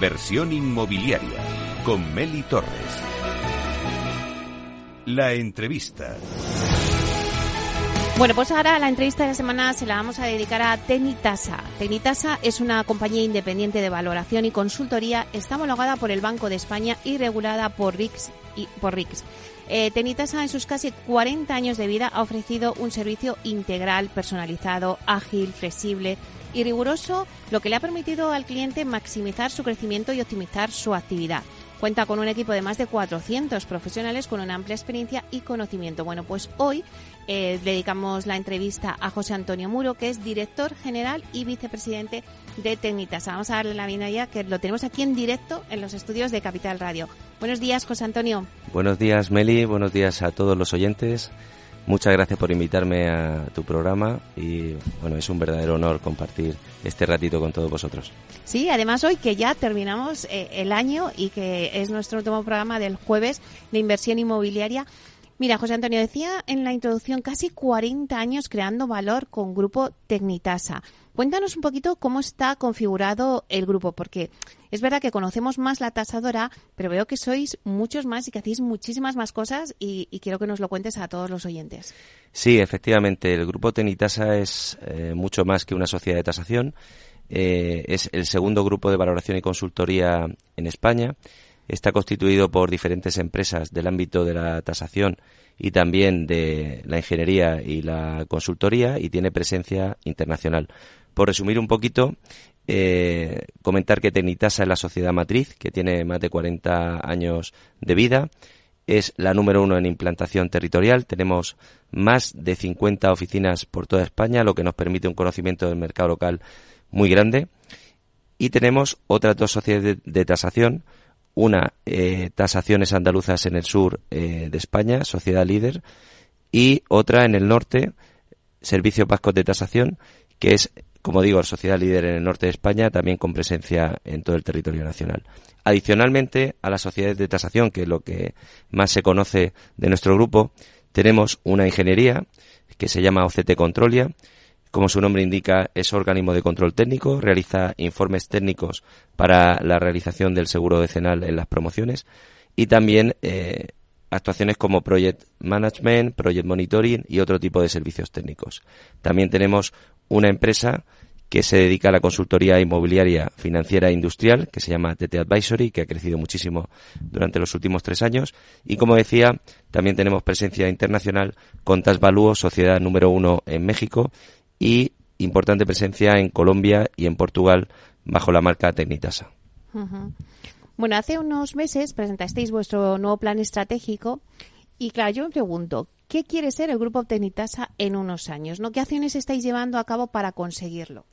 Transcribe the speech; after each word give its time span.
Inversión 0.00 0.50
inmobiliaria 0.50 1.44
con 1.84 2.14
Meli 2.14 2.42
Torres. 2.44 2.70
La 5.04 5.34
entrevista. 5.34 6.16
Bueno, 8.16 8.34
pues 8.34 8.50
ahora 8.50 8.78
la 8.78 8.88
entrevista 8.88 9.24
de 9.24 9.28
la 9.28 9.34
semana 9.34 9.74
se 9.74 9.84
la 9.84 9.96
vamos 9.96 10.18
a 10.18 10.24
dedicar 10.24 10.62
a 10.62 10.78
Tenitasa. 10.78 11.62
Tenitasa 11.78 12.38
es 12.40 12.60
una 12.60 12.82
compañía 12.84 13.22
independiente 13.22 13.82
de 13.82 13.90
valoración 13.90 14.46
y 14.46 14.50
consultoría, 14.50 15.26
está 15.34 15.56
homologada 15.56 15.96
por 15.96 16.10
el 16.10 16.22
Banco 16.22 16.48
de 16.48 16.54
España 16.54 16.96
y 17.04 17.18
regulada 17.18 17.68
por 17.68 17.94
RIX. 17.94 18.30
Y, 18.56 18.68
por 18.80 18.94
RIX. 18.94 19.22
Eh, 19.68 19.90
Tenitasa 19.90 20.40
en 20.40 20.48
sus 20.48 20.64
casi 20.64 20.92
40 20.92 21.54
años 21.54 21.76
de 21.76 21.86
vida 21.86 22.08
ha 22.08 22.22
ofrecido 22.22 22.72
un 22.78 22.90
servicio 22.90 23.36
integral, 23.44 24.08
personalizado, 24.08 24.98
ágil, 25.04 25.52
flexible 25.52 26.16
y 26.54 26.64
riguroso, 26.64 27.26
lo 27.50 27.60
que 27.60 27.68
le 27.68 27.76
ha 27.76 27.80
permitido 27.80 28.32
al 28.32 28.44
cliente 28.44 28.84
maximizar 28.84 29.50
su 29.50 29.62
crecimiento 29.62 30.12
y 30.12 30.20
optimizar 30.20 30.70
su 30.70 30.94
actividad. 30.94 31.42
Cuenta 31.80 32.04
con 32.04 32.18
un 32.18 32.28
equipo 32.28 32.52
de 32.52 32.60
más 32.60 32.76
de 32.76 32.86
400 32.86 33.64
profesionales 33.64 34.26
con 34.26 34.40
una 34.40 34.54
amplia 34.54 34.74
experiencia 34.74 35.24
y 35.30 35.40
conocimiento. 35.40 36.04
Bueno, 36.04 36.24
pues 36.24 36.50
hoy 36.58 36.84
eh, 37.26 37.58
dedicamos 37.64 38.26
la 38.26 38.36
entrevista 38.36 38.96
a 39.00 39.08
José 39.08 39.32
Antonio 39.32 39.70
Muro, 39.70 39.94
que 39.94 40.10
es 40.10 40.22
director 40.22 40.74
general 40.74 41.24
y 41.32 41.44
vicepresidente 41.44 42.22
de 42.58 42.76
Tecnitas. 42.76 43.24
Vamos 43.26 43.48
a 43.48 43.56
darle 43.56 43.72
la 43.72 43.86
bienvenida, 43.86 44.26
que 44.26 44.44
lo 44.44 44.58
tenemos 44.58 44.84
aquí 44.84 45.00
en 45.00 45.14
directo 45.14 45.64
en 45.70 45.80
los 45.80 45.94
estudios 45.94 46.30
de 46.30 46.42
Capital 46.42 46.78
Radio. 46.78 47.08
Buenos 47.38 47.60
días, 47.60 47.86
José 47.86 48.04
Antonio. 48.04 48.46
Buenos 48.74 48.98
días, 48.98 49.30
Meli. 49.30 49.64
Buenos 49.64 49.92
días 49.92 50.20
a 50.20 50.32
todos 50.32 50.58
los 50.58 50.74
oyentes. 50.74 51.30
Muchas 51.90 52.12
gracias 52.12 52.38
por 52.38 52.52
invitarme 52.52 53.08
a 53.08 53.46
tu 53.52 53.64
programa 53.64 54.20
y 54.36 54.74
bueno, 55.00 55.16
es 55.16 55.28
un 55.28 55.40
verdadero 55.40 55.74
honor 55.74 55.98
compartir 55.98 56.54
este 56.84 57.04
ratito 57.04 57.40
con 57.40 57.50
todos 57.50 57.68
vosotros. 57.68 58.12
Sí, 58.44 58.68
además 58.68 59.02
hoy 59.02 59.16
que 59.16 59.34
ya 59.34 59.56
terminamos 59.56 60.24
eh, 60.26 60.48
el 60.52 60.70
año 60.70 61.10
y 61.16 61.30
que 61.30 61.82
es 61.82 61.90
nuestro 61.90 62.18
último 62.18 62.44
programa 62.44 62.78
del 62.78 62.94
jueves 62.94 63.42
de 63.72 63.80
inversión 63.80 64.20
inmobiliaria. 64.20 64.86
Mira, 65.38 65.58
José 65.58 65.74
Antonio 65.74 65.98
decía 65.98 66.44
en 66.46 66.62
la 66.62 66.72
introducción 66.72 67.22
casi 67.22 67.50
40 67.50 68.16
años 68.16 68.48
creando 68.48 68.86
valor 68.86 69.26
con 69.26 69.52
Grupo 69.52 69.90
Tecnitasa. 70.06 70.84
Cuéntanos 71.14 71.56
un 71.56 71.62
poquito 71.62 71.96
cómo 71.96 72.20
está 72.20 72.56
configurado 72.56 73.44
el 73.48 73.66
grupo, 73.66 73.92
porque 73.92 74.30
es 74.70 74.80
verdad 74.80 75.00
que 75.00 75.10
conocemos 75.10 75.58
más 75.58 75.80
la 75.80 75.90
tasadora, 75.90 76.50
pero 76.76 76.90
veo 76.90 77.06
que 77.06 77.16
sois 77.16 77.58
muchos 77.64 78.06
más 78.06 78.28
y 78.28 78.30
que 78.30 78.38
hacéis 78.38 78.60
muchísimas 78.60 79.16
más 79.16 79.32
cosas 79.32 79.74
y, 79.78 80.06
quiero 80.20 80.38
que 80.38 80.46
nos 80.46 80.60
lo 80.60 80.68
cuentes 80.68 80.98
a 80.98 81.08
todos 81.08 81.28
los 81.28 81.44
oyentes. 81.44 81.94
Sí, 82.32 82.58
efectivamente, 82.58 83.34
el 83.34 83.46
grupo 83.46 83.72
Tenitasa 83.72 84.38
es 84.38 84.78
eh, 84.82 85.12
mucho 85.14 85.44
más 85.44 85.64
que 85.64 85.74
una 85.74 85.86
sociedad 85.86 86.18
de 86.18 86.24
tasación. 86.24 86.74
Eh, 87.28 87.84
es 87.86 88.08
el 88.12 88.26
segundo 88.26 88.64
grupo 88.64 88.90
de 88.90 88.96
valoración 88.96 89.36
y 89.36 89.40
consultoría 89.40 90.26
en 90.56 90.66
España. 90.66 91.14
Está 91.68 91.92
constituido 91.92 92.50
por 92.50 92.70
diferentes 92.70 93.16
empresas 93.18 93.72
del 93.72 93.86
ámbito 93.86 94.24
de 94.24 94.34
la 94.34 94.60
tasación 94.62 95.16
y 95.56 95.70
también 95.70 96.26
de 96.26 96.82
la 96.84 96.96
ingeniería 96.96 97.62
y 97.62 97.82
la 97.82 98.24
consultoría 98.26 98.98
y 98.98 99.10
tiene 99.10 99.30
presencia 99.30 99.96
internacional. 100.04 100.68
Por 101.14 101.28
resumir 101.28 101.58
un 101.58 101.66
poquito, 101.66 102.14
eh, 102.72 103.46
comentar 103.62 104.00
que 104.00 104.12
Tecnitasa 104.12 104.62
es 104.62 104.68
la 104.68 104.76
sociedad 104.76 105.12
matriz, 105.12 105.56
que 105.58 105.72
tiene 105.72 106.04
más 106.04 106.20
de 106.20 106.30
40 106.30 107.00
años 107.02 107.52
de 107.80 107.94
vida. 107.94 108.28
Es 108.86 109.12
la 109.16 109.34
número 109.34 109.62
uno 109.62 109.76
en 109.76 109.86
implantación 109.86 110.50
territorial. 110.50 111.06
Tenemos 111.06 111.56
más 111.90 112.32
de 112.36 112.54
50 112.54 113.10
oficinas 113.10 113.66
por 113.66 113.86
toda 113.86 114.04
España, 114.04 114.44
lo 114.44 114.54
que 114.54 114.62
nos 114.62 114.74
permite 114.74 115.08
un 115.08 115.14
conocimiento 115.14 115.68
del 115.68 115.78
mercado 115.78 116.10
local 116.10 116.40
muy 116.90 117.08
grande. 117.10 117.48
Y 118.38 118.50
tenemos 118.50 118.98
otras 119.06 119.36
dos 119.36 119.50
sociedades 119.50 119.98
de, 120.04 120.24
tasación. 120.24 120.84
Una, 121.34 121.72
eh, 121.86 122.30
Tasaciones 122.34 122.92
Andaluzas 122.92 123.46
en 123.46 123.56
el 123.56 123.64
sur 123.64 124.00
eh, 124.10 124.48
de 124.50 124.58
España, 124.58 125.04
sociedad 125.04 125.44
líder. 125.44 125.82
Y 126.52 126.82
otra 126.88 127.24
en 127.24 127.34
el 127.34 127.48
norte, 127.48 127.92
Servicio 128.60 129.06
Vasco 129.06 129.32
de 129.32 129.44
Tasación, 129.44 129.98
que 130.38 130.54
es 130.54 130.72
como 131.02 131.22
digo, 131.22 131.42
sociedad 131.42 131.78
líder 131.78 132.04
en 132.04 132.16
el 132.16 132.24
norte 132.24 132.46
de 132.46 132.50
España, 132.50 132.90
también 132.90 133.16
con 133.16 133.32
presencia 133.32 133.98
en 134.04 134.22
todo 134.22 134.36
el 134.36 134.44
territorio 134.44 134.84
nacional. 134.84 135.22
Adicionalmente 135.64 136.56
a 136.62 136.70
las 136.70 136.82
sociedades 136.82 137.18
de 137.18 137.28
tasación, 137.28 137.70
que 137.70 137.82
es 137.82 137.88
lo 137.88 138.00
que 138.00 138.34
más 138.70 138.90
se 138.90 139.02
conoce 139.02 139.52
de 139.76 139.88
nuestro 139.88 140.14
grupo, 140.14 140.52
tenemos 140.92 141.40
una 141.44 141.66
ingeniería 141.66 142.24
que 142.76 142.88
se 142.88 143.02
llama 143.02 143.24
OCT 143.24 143.54
Controlia. 143.56 144.10
Como 144.70 144.88
su 144.88 145.00
nombre 145.00 145.22
indica, 145.22 145.70
es 145.74 145.92
organismo 145.92 146.32
de 146.32 146.42
control 146.42 146.74
técnico, 146.74 147.20
realiza 147.20 147.74
informes 147.76 148.28
técnicos 148.28 148.84
para 149.16 149.60
la 149.62 149.78
realización 149.78 150.34
del 150.34 150.46
seguro 150.46 150.80
decenal 150.80 151.24
en 151.24 151.36
las 151.36 151.46
promociones 151.46 152.06
y 152.56 152.66
también 152.66 153.16
eh, 153.22 153.68
actuaciones 154.10 154.56
como 154.56 154.82
Project 154.82 155.24
Management, 155.38 156.14
Project 156.14 156.46
Monitoring 156.46 157.04
y 157.08 157.20
otro 157.20 157.38
tipo 157.38 157.62
de 157.62 157.68
servicios 157.68 158.10
técnicos. 158.10 158.62
También 159.02 159.30
tenemos 159.30 159.72
una 160.08 160.28
empresa 160.28 160.84
que 161.30 161.44
se 161.44 161.56
dedica 161.56 161.88
a 161.88 161.92
la 161.92 162.00
consultoría 162.00 162.60
inmobiliaria 162.60 163.30
financiera 163.36 163.88
e 163.88 163.92
industrial, 163.92 164.48
que 164.48 164.58
se 164.58 164.72
llama 164.72 164.96
TT 164.96 165.14
Advisory, 165.14 165.70
que 165.70 165.82
ha 165.82 165.86
crecido 165.86 166.18
muchísimo 166.18 166.68
durante 167.00 167.38
los 167.38 167.54
últimos 167.54 167.84
tres 167.84 168.02
años. 168.02 168.34
Y 168.64 168.76
como 168.76 168.96
decía, 168.96 169.40
también 169.70 169.94
tenemos 169.94 170.24
presencia 170.24 170.68
internacional 170.68 171.36
con 171.62 171.84
Tasvaluo, 171.84 172.34
sociedad 172.34 172.80
número 172.80 173.10
uno 173.10 173.44
en 173.46 173.64
México, 173.64 174.10
y 174.58 174.92
importante 175.18 175.64
presencia 175.64 176.18
en 176.18 176.30
Colombia 176.30 176.90
y 176.96 177.06
en 177.06 177.14
Portugal 177.14 177.68
bajo 178.04 178.32
la 178.32 178.40
marca 178.40 178.72
Tecnitasa. 178.72 179.30
Bueno, 180.80 180.96
hace 180.96 181.18
unos 181.18 181.56
meses 181.56 181.92
presentasteis 181.92 182.50
vuestro 182.50 182.96
nuevo 182.96 183.18
plan 183.18 183.38
estratégico 183.38 184.22
y 184.78 184.92
claro, 184.92 185.10
yo 185.10 185.24
me 185.24 185.30
pregunto, 185.30 185.88
¿qué 186.08 186.24
quiere 186.24 186.50
ser 186.52 186.70
el 186.70 186.78
Grupo 186.78 187.04
Tecnitasa 187.04 187.68
en 187.76 187.96
unos 187.96 188.30
años? 188.30 188.60
¿no? 188.60 188.72
¿Qué 188.72 188.80
acciones 188.80 189.14
estáis 189.14 189.44
llevando 189.44 189.76
a 189.76 189.84
cabo 189.84 190.06
para 190.06 190.32
conseguirlo? 190.32 191.04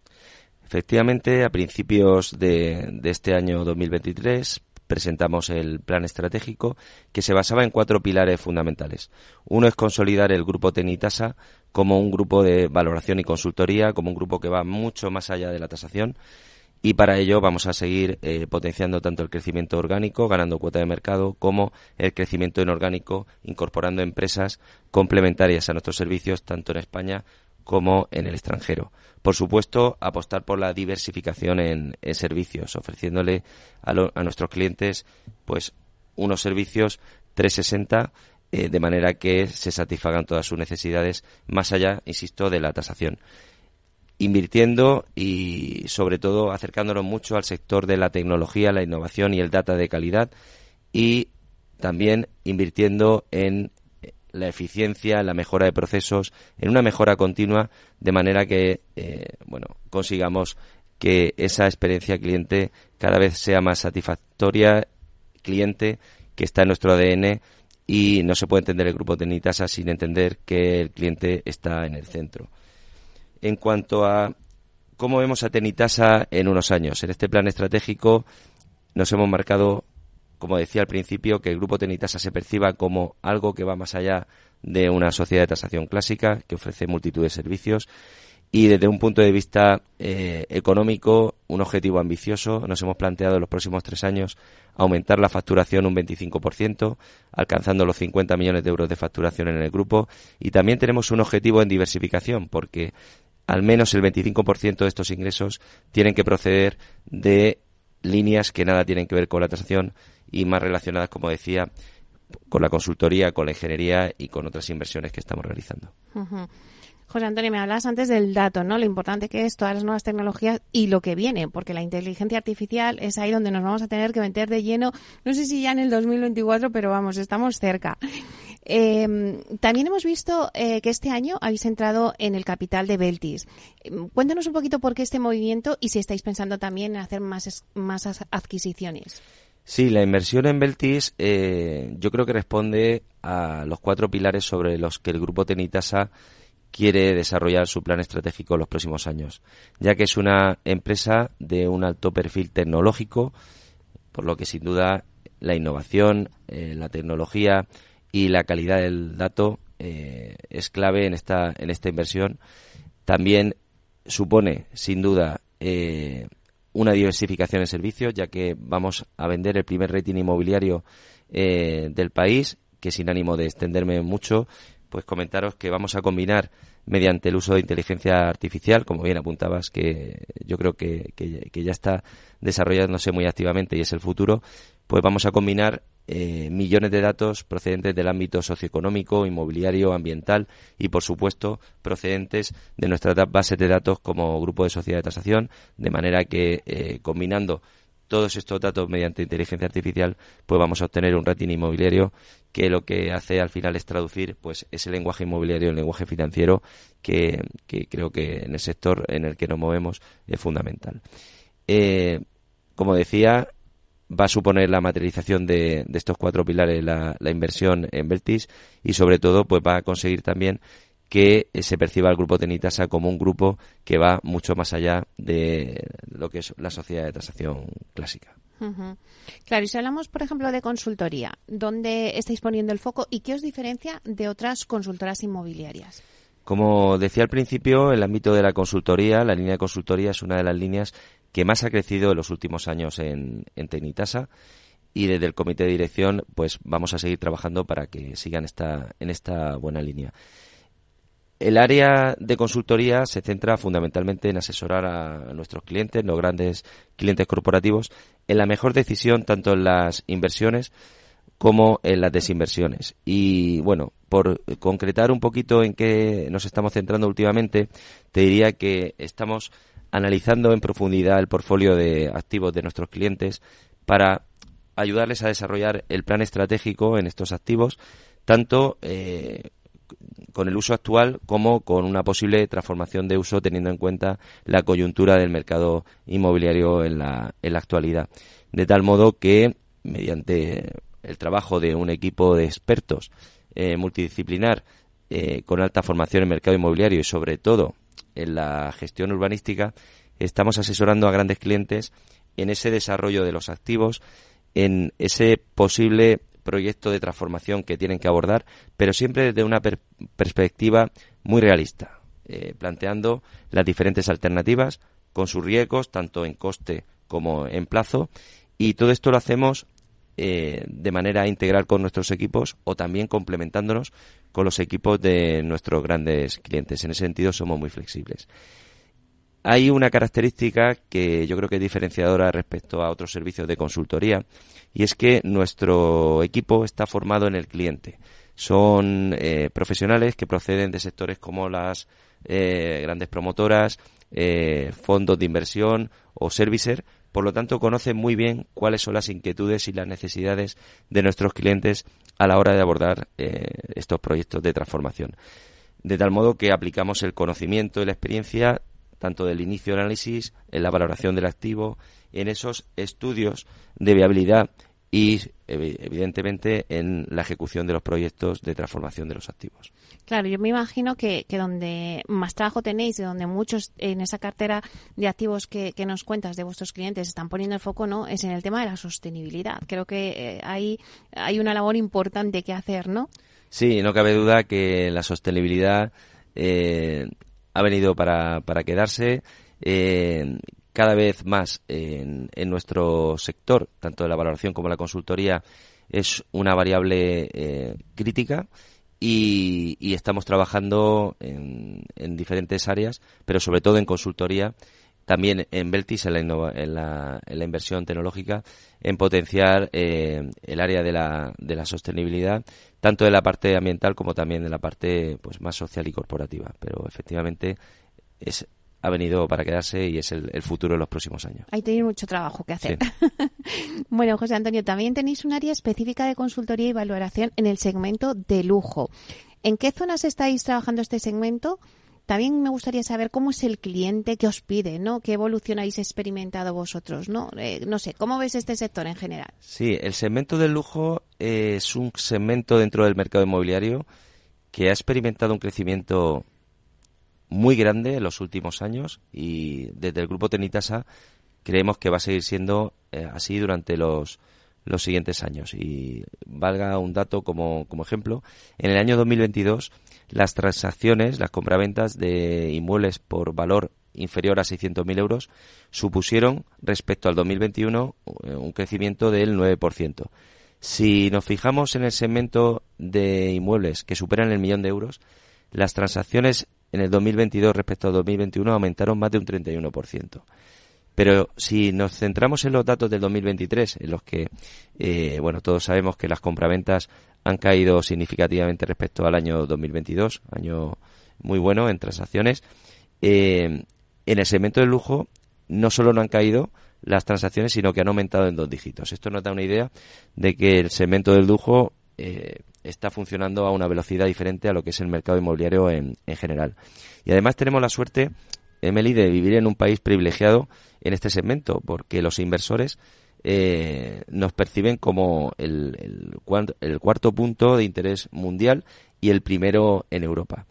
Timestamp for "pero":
126.70-126.90, 308.78-308.94, 403.26-403.40, 416.58-416.86, 480.98-481.30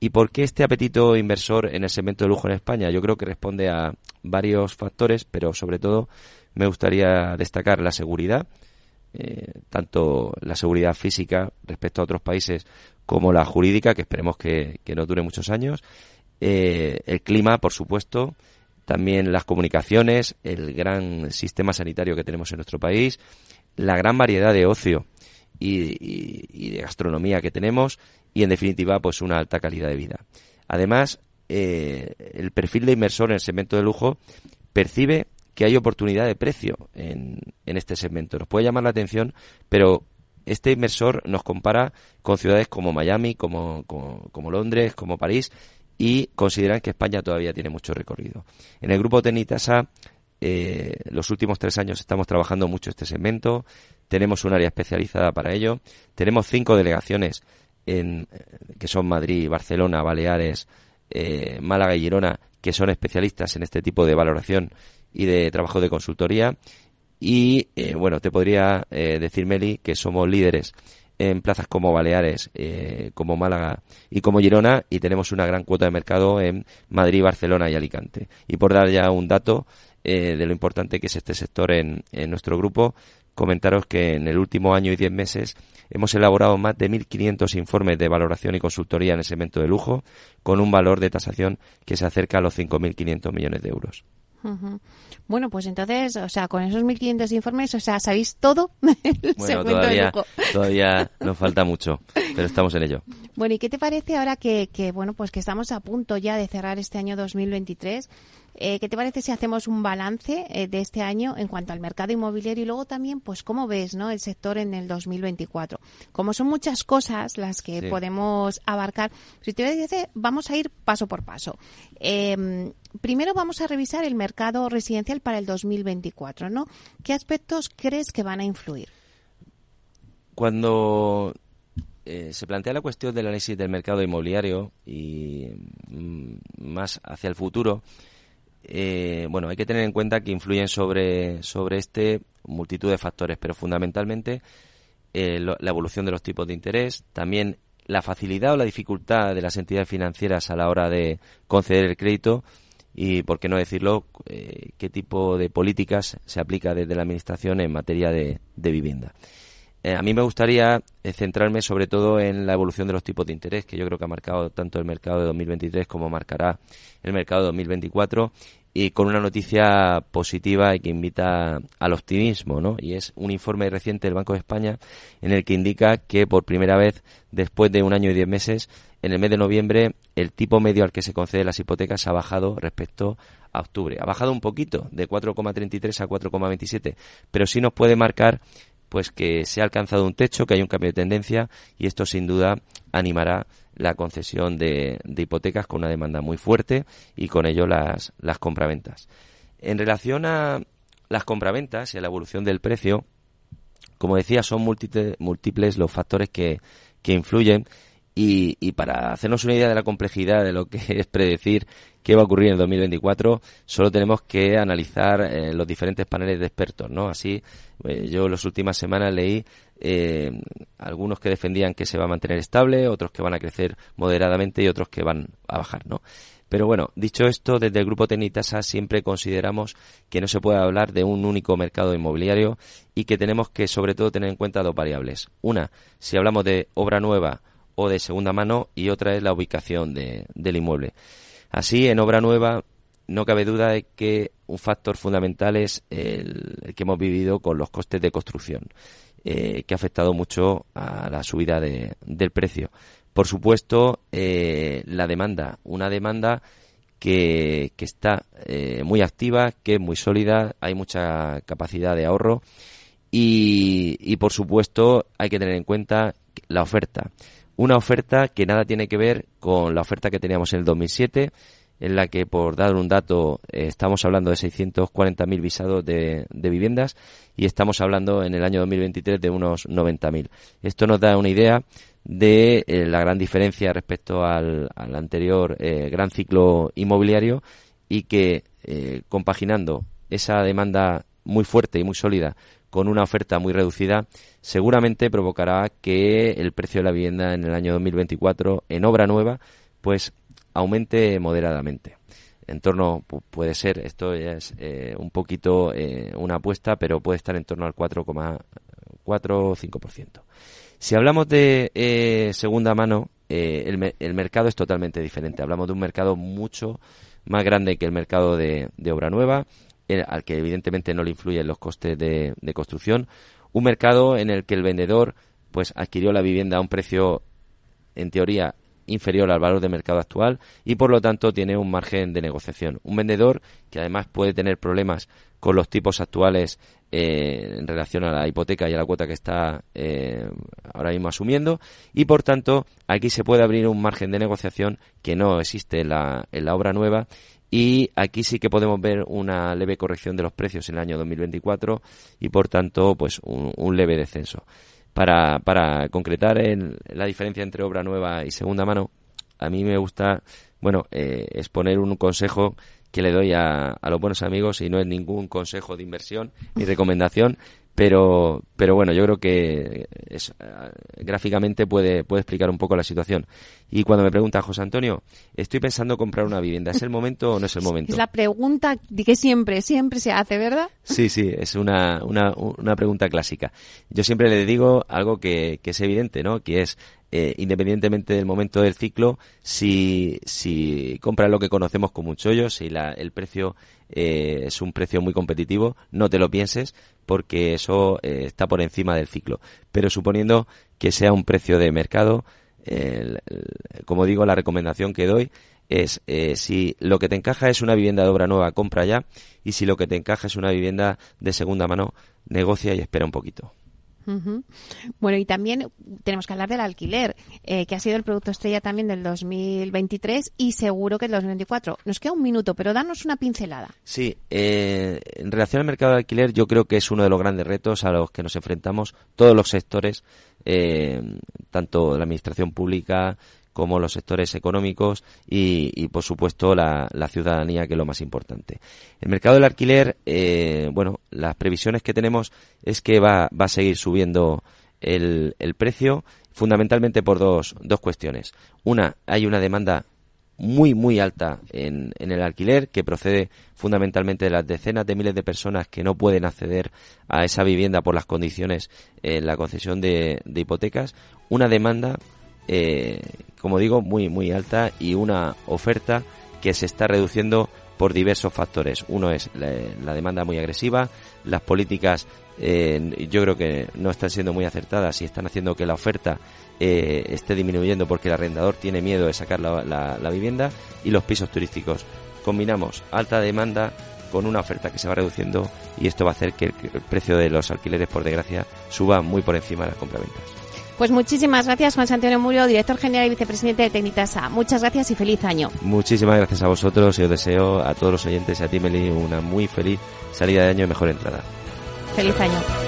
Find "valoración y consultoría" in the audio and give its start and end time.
88.08-89.14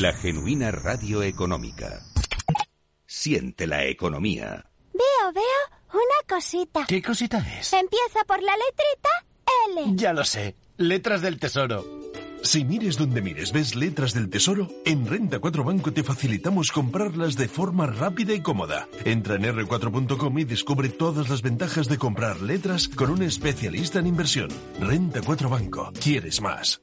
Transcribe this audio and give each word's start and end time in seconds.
la 0.00 0.12
genuina 0.12 0.70
radio 0.70 1.22
económica. 1.22 2.02
Siente 3.06 3.66
la 3.66 3.84
economía. 3.84 4.66
Veo, 4.92 5.32
veo 5.32 5.42
una 5.92 6.28
cosita. 6.36 6.84
¿Qué 6.86 7.00
cosita 7.00 7.38
es? 7.38 7.72
Empieza 7.72 8.24
por 8.26 8.42
la 8.42 8.52
letrita 8.56 9.08
L. 9.70 9.96
Ya 9.96 10.12
lo 10.12 10.24
sé. 10.24 10.56
Letras 10.78 11.22
del 11.22 11.38
Tesoro. 11.38 11.84
Si 12.42 12.64
mires 12.64 12.98
donde 12.98 13.22
mires, 13.22 13.52
ves 13.52 13.74
letras 13.74 14.12
del 14.12 14.28
tesoro, 14.28 14.68
en 14.84 15.06
Renta 15.06 15.38
4 15.38 15.64
Banco 15.64 15.94
te 15.94 16.02
facilitamos 16.02 16.72
comprarlas 16.72 17.36
de 17.36 17.48
forma 17.48 17.86
rápida 17.86 18.34
y 18.34 18.42
cómoda. 18.42 18.86
Entra 19.06 19.36
en 19.36 19.44
r4.com 19.44 20.38
y 20.40 20.44
descubre 20.44 20.90
todas 20.90 21.30
las 21.30 21.40
ventajas 21.40 21.88
de 21.88 21.96
comprar 21.96 22.42
letras 22.42 22.88
con 22.88 23.08
un 23.08 23.22
especialista 23.22 24.00
en 24.00 24.08
inversión. 24.08 24.50
Renta 24.78 25.22
4 25.24 25.48
Banco. 25.48 25.90
¿Quieres 26.02 26.42
más? 26.42 26.82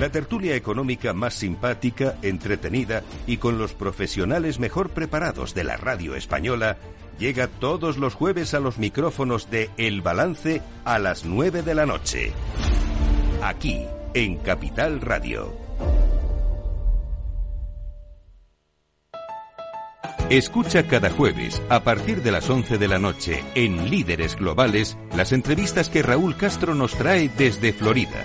La 0.00 0.08
tertulia 0.08 0.56
económica 0.56 1.12
más 1.12 1.34
simpática, 1.34 2.16
entretenida 2.22 3.02
y 3.26 3.36
con 3.36 3.58
los 3.58 3.74
profesionales 3.74 4.58
mejor 4.58 4.88
preparados 4.88 5.52
de 5.52 5.62
la 5.62 5.76
radio 5.76 6.14
española 6.14 6.78
llega 7.18 7.48
todos 7.48 7.98
los 7.98 8.14
jueves 8.14 8.54
a 8.54 8.60
los 8.60 8.78
micrófonos 8.78 9.50
de 9.50 9.68
El 9.76 10.00
Balance 10.00 10.62
a 10.86 10.98
las 10.98 11.26
9 11.26 11.60
de 11.60 11.74
la 11.74 11.84
noche. 11.84 12.32
Aquí, 13.42 13.84
en 14.14 14.38
Capital 14.38 15.02
Radio. 15.02 15.52
Escucha 20.30 20.86
cada 20.86 21.10
jueves, 21.10 21.60
a 21.68 21.80
partir 21.80 22.22
de 22.22 22.32
las 22.32 22.48
11 22.48 22.78
de 22.78 22.88
la 22.88 22.98
noche, 22.98 23.44
en 23.54 23.90
Líderes 23.90 24.36
Globales, 24.36 24.96
las 25.14 25.32
entrevistas 25.32 25.90
que 25.90 26.02
Raúl 26.02 26.38
Castro 26.38 26.74
nos 26.74 26.94
trae 26.94 27.28
desde 27.36 27.74
Florida 27.74 28.24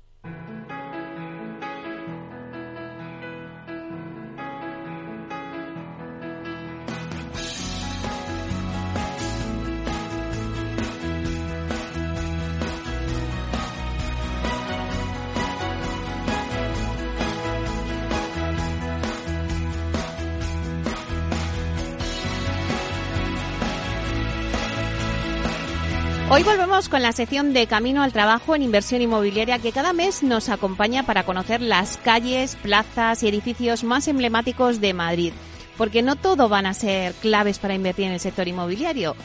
Hoy 26.33 26.43
volvemos 26.43 26.87
con 26.87 27.01
la 27.01 27.11
sección 27.11 27.51
de 27.51 27.67
Camino 27.67 28.01
al 28.01 28.13
Trabajo 28.13 28.55
en 28.55 28.61
Inversión 28.61 29.01
Inmobiliaria 29.01 29.59
que 29.59 29.73
cada 29.73 29.91
mes 29.91 30.23
nos 30.23 30.47
acompaña 30.47 31.05
para 31.05 31.25
conocer 31.25 31.59
las 31.61 31.97
calles, 31.97 32.55
plazas 32.55 33.21
y 33.21 33.27
edificios 33.27 33.83
más 33.83 34.07
emblemáticos 34.07 34.79
de 34.79 34.93
Madrid. 34.93 35.33
Porque 35.77 36.01
no 36.01 36.15
todo 36.15 36.47
van 36.47 36.67
a 36.67 36.73
ser 36.73 37.11
claves 37.15 37.59
para 37.59 37.73
invertir 37.73 38.05
en 38.05 38.13
el 38.13 38.21
sector 38.21 38.47
inmobiliario. 38.47 39.17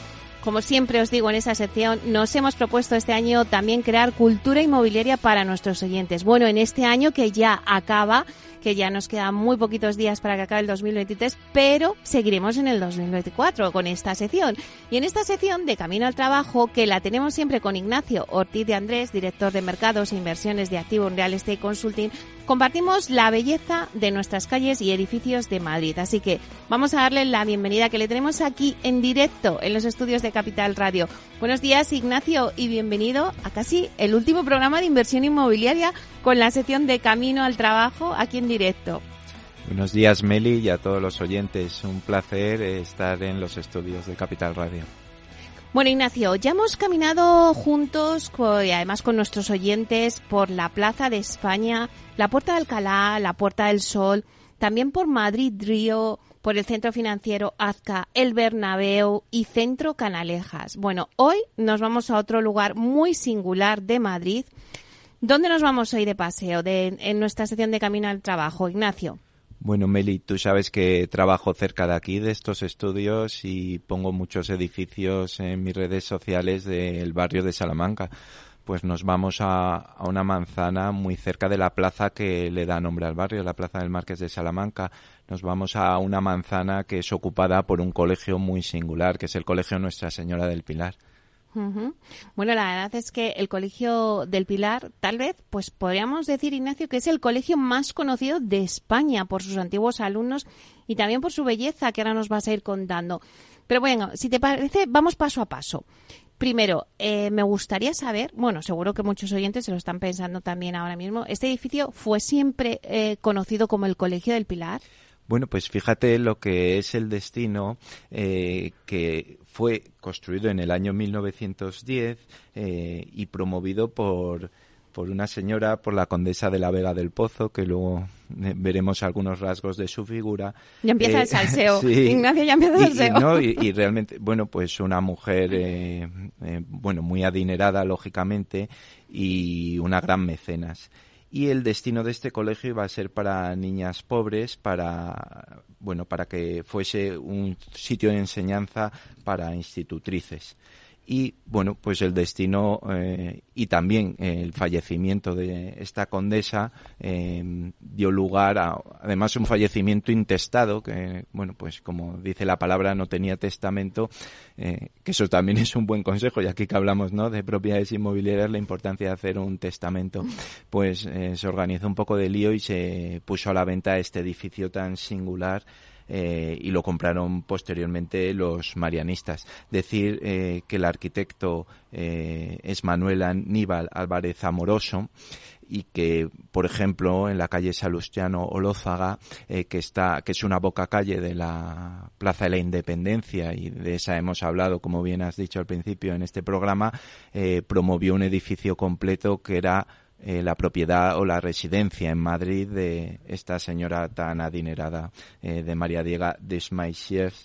Como 0.47 0.61
siempre 0.61 1.01
os 1.01 1.11
digo 1.11 1.29
en 1.29 1.35
esa 1.35 1.55
sección, 1.55 1.99
nos 2.05 2.33
hemos 2.33 2.55
propuesto 2.55 2.95
este 2.95 3.11
año 3.11 3.43
también 3.43 3.81
crear 3.81 4.13
cultura 4.13 4.61
inmobiliaria 4.61 5.17
para 5.17 5.43
nuestros 5.43 5.83
oyentes. 5.83 6.23
Bueno, 6.23 6.47
en 6.47 6.57
este 6.57 6.85
año 6.85 7.11
que 7.11 7.33
ya 7.33 7.61
acaba, 7.65 8.25
que 8.61 8.73
ya 8.73 8.89
nos 8.89 9.09
quedan 9.09 9.35
muy 9.35 9.57
poquitos 9.57 9.97
días 9.97 10.21
para 10.21 10.37
que 10.37 10.43
acabe 10.43 10.61
el 10.61 10.67
2023, 10.67 11.37
pero 11.51 11.97
seguiremos 12.03 12.55
en 12.55 12.69
el 12.69 12.79
2024 12.79 13.73
con 13.73 13.87
esta 13.87 14.15
sección. 14.15 14.55
Y 14.89 14.95
en 14.95 15.03
esta 15.03 15.25
sección 15.25 15.65
de 15.65 15.75
Camino 15.75 16.07
al 16.07 16.15
Trabajo, 16.15 16.67
que 16.67 16.87
la 16.87 17.01
tenemos 17.01 17.33
siempre 17.33 17.59
con 17.59 17.75
Ignacio 17.75 18.25
Ortiz 18.29 18.65
de 18.65 18.75
Andrés, 18.75 19.11
director 19.11 19.51
de 19.51 19.61
mercados 19.61 20.13
e 20.13 20.15
inversiones 20.15 20.69
de 20.69 20.77
activo 20.77 21.09
en 21.09 21.17
Real 21.17 21.33
Estate 21.33 21.59
Consulting, 21.59 22.09
compartimos 22.45 23.09
la 23.09 23.29
belleza 23.29 23.89
de 23.93 24.11
nuestras 24.11 24.47
calles 24.47 24.81
y 24.81 24.91
edificios 24.91 25.49
de 25.49 25.59
Madrid. 25.59 25.99
Así 25.99 26.21
que 26.21 26.39
vamos 26.69 26.93
a 26.93 27.01
darle 27.01 27.25
la 27.25 27.43
bienvenida 27.43 27.89
que 27.89 27.97
le 27.97 28.07
tenemos 28.07 28.41
aquí 28.41 28.75
en 28.83 29.01
directo 29.01 29.59
en 29.61 29.73
los 29.73 29.85
estudios 29.85 30.21
de 30.21 30.31
Capital 30.37 30.75
Radio. 30.75 31.09
Buenos 31.39 31.61
días, 31.61 31.91
Ignacio, 31.91 32.53
y 32.55 32.67
bienvenido 32.67 33.33
a 33.43 33.49
casi 33.49 33.89
el 33.97 34.13
último 34.13 34.45
programa 34.45 34.79
de 34.79 34.85
inversión 34.85 35.23
inmobiliaria 35.23 35.93
con 36.21 36.37
la 36.37 36.51
sección 36.51 36.85
de 36.85 36.99
Camino 36.99 37.43
al 37.43 37.57
Trabajo 37.57 38.13
aquí 38.15 38.37
en 38.37 38.47
directo. 38.47 39.01
Buenos 39.65 39.93
días, 39.93 40.21
Meli, 40.21 40.59
y 40.59 40.69
a 40.69 40.77
todos 40.77 41.01
los 41.01 41.19
oyentes. 41.21 41.83
Un 41.83 42.01
placer 42.01 42.61
estar 42.61 43.23
en 43.23 43.39
los 43.39 43.57
estudios 43.57 44.05
de 44.05 44.13
Capital 44.13 44.53
Radio. 44.53 44.83
Bueno, 45.73 45.89
Ignacio, 45.89 46.35
ya 46.35 46.51
hemos 46.51 46.77
caminado 46.77 47.55
juntos 47.55 48.31
y 48.63 48.69
además 48.69 49.01
con 49.01 49.15
nuestros 49.15 49.49
oyentes 49.49 50.21
por 50.29 50.51
la 50.51 50.69
Plaza 50.69 51.09
de 51.09 51.17
España, 51.17 51.89
la 52.15 52.27
Puerta 52.27 52.51
de 52.51 52.59
Alcalá, 52.59 53.19
la 53.19 53.33
Puerta 53.33 53.65
del 53.69 53.81
Sol, 53.81 54.23
también 54.59 54.91
por 54.91 55.07
Madrid 55.07 55.51
Río, 55.57 56.19
por 56.47 56.57
el 56.57 56.63
Centro 56.63 56.93
Financiero 56.93 57.55
Azca, 57.57 58.07
el 58.13 58.33
Bernabéu 58.33 59.23
y 59.31 59.43
Centro 59.43 59.95
Canalejas. 59.95 60.77
Bueno, 60.77 61.09
hoy 61.17 61.35
nos 61.57 61.81
vamos 61.81 62.09
a 62.09 62.17
otro 62.17 62.39
lugar 62.39 62.73
muy 62.73 63.15
singular 63.15 63.81
de 63.81 63.99
Madrid. 63.99 64.45
¿Dónde 65.19 65.49
nos 65.49 65.61
vamos 65.61 65.93
hoy 65.93 66.05
de 66.05 66.15
paseo 66.15 66.63
de, 66.63 66.95
en 67.01 67.19
nuestra 67.19 67.47
sección 67.47 67.71
de 67.71 67.81
Camino 67.81 68.07
al 68.07 68.21
Trabajo, 68.21 68.69
Ignacio? 68.69 69.19
Bueno, 69.59 69.87
Meli, 69.87 70.19
tú 70.19 70.37
sabes 70.37 70.71
que 70.71 71.05
trabajo 71.07 71.53
cerca 71.53 71.85
de 71.85 71.95
aquí, 71.95 72.19
de 72.19 72.31
estos 72.31 72.63
estudios, 72.63 73.43
y 73.43 73.79
pongo 73.79 74.13
muchos 74.13 74.49
edificios 74.49 75.41
en 75.41 75.61
mis 75.61 75.75
redes 75.75 76.05
sociales 76.05 76.63
del 76.63 77.11
barrio 77.11 77.43
de 77.43 77.51
Salamanca. 77.51 78.09
Pues 78.67 78.83
nos 78.83 79.05
vamos 79.05 79.37
a, 79.39 79.95
una 80.01 80.25
manzana 80.25 80.91
muy 80.91 81.15
cerca 81.15 81.47
de 81.47 81.57
la 81.57 81.69
plaza 81.69 82.09
que 82.09 82.51
le 82.51 82.65
da 82.65 82.81
nombre 82.81 83.05
al 83.05 83.15
barrio, 83.15 83.41
la 83.41 83.53
Plaza 83.53 83.79
del 83.79 83.89
Marqués 83.89 84.19
de 84.19 84.27
Salamanca. 84.27 84.91
Nos 85.29 85.41
vamos 85.41 85.77
a 85.77 85.97
una 85.99 86.19
manzana 86.19 86.83
que 86.83 86.99
es 86.99 87.13
ocupada 87.13 87.65
por 87.65 87.79
un 87.79 87.93
colegio 87.93 88.39
muy 88.39 88.61
singular, 88.61 89.17
que 89.17 89.27
es 89.27 89.37
el 89.37 89.45
Colegio 89.45 89.79
Nuestra 89.79 90.11
Señora 90.11 90.47
del 90.47 90.63
Pilar. 90.63 90.95
Bueno, 92.35 92.53
la 92.53 92.65
verdad 92.65 92.95
es 92.95 93.13
que 93.13 93.29
el 93.37 93.47
Colegio 93.47 94.25
del 94.27 94.45
Pilar, 94.45 94.91
tal 94.99 95.17
vez, 95.17 95.37
pues 95.49 95.71
podríamos 95.71 96.25
decir, 96.25 96.53
Ignacio, 96.53 96.89
que 96.89 96.97
es 96.97 97.07
el 97.07 97.21
colegio 97.21 97.55
más 97.55 97.93
conocido 97.93 98.41
de 98.41 98.63
España 98.63 99.23
por 99.23 99.43
sus 99.43 99.55
antiguos 99.55 100.01
alumnos 100.01 100.45
y 100.87 100.97
también 100.97 101.21
por 101.21 101.31
su 101.31 101.45
belleza, 101.45 101.93
que 101.93 102.01
ahora 102.01 102.13
nos 102.13 102.27
vas 102.27 102.49
a 102.49 102.53
ir 102.53 102.63
contando. 102.63 103.21
Pero 103.65 103.79
bueno, 103.79 104.11
si 104.15 104.29
te 104.29 104.41
parece, 104.41 104.85
vamos 104.87 105.15
paso 105.15 105.41
a 105.41 105.45
paso. 105.45 105.85
Primero, 106.37 106.85
eh, 106.99 107.31
me 107.31 107.41
gustaría 107.41 107.93
saber, 107.93 108.31
bueno, 108.35 108.61
seguro 108.61 108.93
que 108.93 109.03
muchos 109.03 109.31
oyentes 109.31 109.65
se 109.65 109.71
lo 109.71 109.77
están 109.77 109.99
pensando 109.99 110.41
también 110.41 110.75
ahora 110.75 110.95
mismo, 110.95 111.25
¿este 111.27 111.47
edificio 111.47 111.91
fue 111.91 112.19
siempre 112.19 112.79
eh, 112.83 113.17
conocido 113.21 113.67
como 113.67 113.87
el 113.87 113.97
Colegio 113.97 114.33
del 114.33 114.45
Pilar? 114.45 114.81
Bueno, 115.27 115.47
pues 115.47 115.69
fíjate 115.69 116.19
lo 116.19 116.39
que 116.39 116.77
es 116.77 116.95
el 116.95 117.09
destino 117.09 117.77
eh, 118.11 118.71
que 118.85 119.39
fue 119.45 119.83
construido 119.99 120.49
en 120.49 120.59
el 120.59 120.71
año 120.71 120.93
1910 120.93 122.17
eh, 122.55 123.07
y 123.11 123.25
promovido 123.25 123.89
por, 123.89 124.51
por 124.97 125.11
una 125.11 125.27
señora, 125.27 125.77
por 125.77 125.93
la 125.93 126.07
condesa 126.07 126.49
de 126.49 126.57
la 126.57 126.71
Vega 126.71 126.91
del 126.95 127.11
Pozo, 127.11 127.49
que 127.49 127.67
luego 127.67 128.07
eh, 128.41 128.53
veremos 128.55 129.03
algunos 129.03 129.39
rasgos 129.39 129.77
de 129.77 129.87
su 129.87 130.03
figura. 130.07 130.55
Ya 130.81 130.93
empieza 130.93 131.21
el 131.21 131.27
salseo. 131.27 131.87
Ignacio 131.87 132.43
ya 132.43 132.53
empieza 132.53 132.87
el 132.87 132.93
salseo. 132.95 133.39
Y, 133.39 133.55
y, 133.61 133.71
realmente, 133.73 134.17
bueno, 134.19 134.47
pues 134.47 134.79
una 134.79 134.99
mujer, 134.99 136.09
bueno, 136.67 137.03
muy 137.03 137.23
adinerada, 137.23 137.85
lógicamente, 137.85 138.69
y 139.07 139.77
una 139.77 140.01
gran 140.01 140.25
mecenas 140.25 140.89
y 141.29 141.49
el 141.49 141.61
destino 141.61 142.03
de 142.03 142.09
este 142.09 142.31
colegio 142.31 142.71
iba 142.71 142.83
a 142.83 142.89
ser 142.89 143.11
para 143.11 143.55
niñas 143.55 144.01
pobres, 144.01 144.57
para 144.57 145.61
bueno, 145.79 146.05
para 146.05 146.25
que 146.25 146.63
fuese 146.63 147.15
un 147.15 147.55
sitio 147.71 148.09
de 148.09 148.17
enseñanza 148.17 148.91
para 149.23 149.53
institutrices 149.53 150.55
y 151.09 151.35
bueno 151.45 151.75
pues 151.75 152.01
el 152.01 152.13
destino 152.13 152.81
eh, 152.91 153.41
y 153.55 153.67
también 153.67 154.15
el 154.19 154.51
fallecimiento 154.51 155.33
de 155.33 155.75
esta 155.79 156.07
condesa 156.07 156.73
eh, 156.99 157.71
dio 157.79 158.11
lugar 158.11 158.57
a 158.57 158.77
además 159.01 159.37
un 159.37 159.45
fallecimiento 159.45 160.11
intestado 160.11 160.83
que 160.83 161.25
bueno 161.31 161.53
pues 161.53 161.81
como 161.81 162.17
dice 162.17 162.45
la 162.45 162.59
palabra 162.59 162.93
no 162.93 163.07
tenía 163.07 163.37
testamento 163.37 164.09
eh, 164.57 164.89
que 165.01 165.11
eso 165.11 165.29
también 165.29 165.57
es 165.59 165.77
un 165.77 165.85
buen 165.85 166.03
consejo 166.03 166.41
y 166.41 166.47
aquí 166.47 166.67
que 166.67 166.75
hablamos 166.75 167.13
no 167.13 167.29
de 167.29 167.41
propiedades 167.41 167.93
inmobiliarias 167.93 168.51
la 168.51 168.57
importancia 168.57 169.07
de 169.07 169.13
hacer 169.13 169.39
un 169.39 169.57
testamento. 169.57 170.25
Pues 170.69 171.07
se 171.33 171.47
organizó 171.47 171.87
un 171.87 171.95
poco 171.95 172.17
de 172.17 172.29
lío 172.29 172.51
y 172.51 172.59
se 172.59 173.21
puso 173.23 173.49
a 173.49 173.53
la 173.53 173.63
venta 173.63 173.97
este 173.97 174.19
edificio 174.19 174.69
tan 174.69 174.97
singular 174.97 175.63
eh, 176.09 176.57
y 176.59 176.71
lo 176.71 176.83
compraron 176.83 177.43
posteriormente 177.43 178.33
los 178.33 178.77
marianistas. 178.77 179.45
Decir 179.69 180.19
eh, 180.23 180.61
que 180.67 180.77
el 180.77 180.85
arquitecto 180.85 181.67
eh, 181.91 182.57
es 182.63 182.83
Manuel 182.83 183.23
Aníbal 183.23 183.89
Álvarez 183.91 184.43
Amoroso 184.43 185.09
y 185.69 185.83
que, 185.83 186.29
por 186.51 186.65
ejemplo, 186.65 187.29
en 187.29 187.37
la 187.37 187.49
calle 187.49 187.73
Salustiano 187.73 188.45
Olózaga, 188.45 189.19
que 189.47 189.77
está, 189.77 190.21
que 190.21 190.31
es 190.31 190.45
una 190.45 190.59
boca 190.59 190.87
calle 190.87 191.19
de 191.19 191.35
la 191.35 192.09
Plaza 192.17 192.45
de 192.45 192.51
la 192.51 192.57
Independencia 192.57 193.53
y 193.53 193.69
de 193.69 193.95
esa 193.95 194.17
hemos 194.17 194.43
hablado, 194.43 194.79
como 194.79 195.03
bien 195.03 195.21
has 195.21 195.35
dicho 195.35 195.59
al 195.59 195.65
principio 195.65 196.13
en 196.13 196.21
este 196.23 196.41
programa, 196.41 196.93
promovió 197.67 198.15
un 198.15 198.23
edificio 198.23 198.77
completo 198.77 199.41
que 199.41 199.57
era 199.57 199.85
eh, 200.19 200.41
la 200.41 200.55
propiedad 200.55 201.17
o 201.17 201.25
la 201.25 201.39
residencia 201.39 202.09
en 202.09 202.17
Madrid 202.17 202.67
de 202.67 203.19
esta 203.27 203.59
señora 203.59 204.09
tan 204.09 204.41
adinerada 204.41 205.11
eh, 205.41 205.63
de 205.63 205.75
María 205.75 206.03
Diega 206.03 206.35
de 206.39 206.57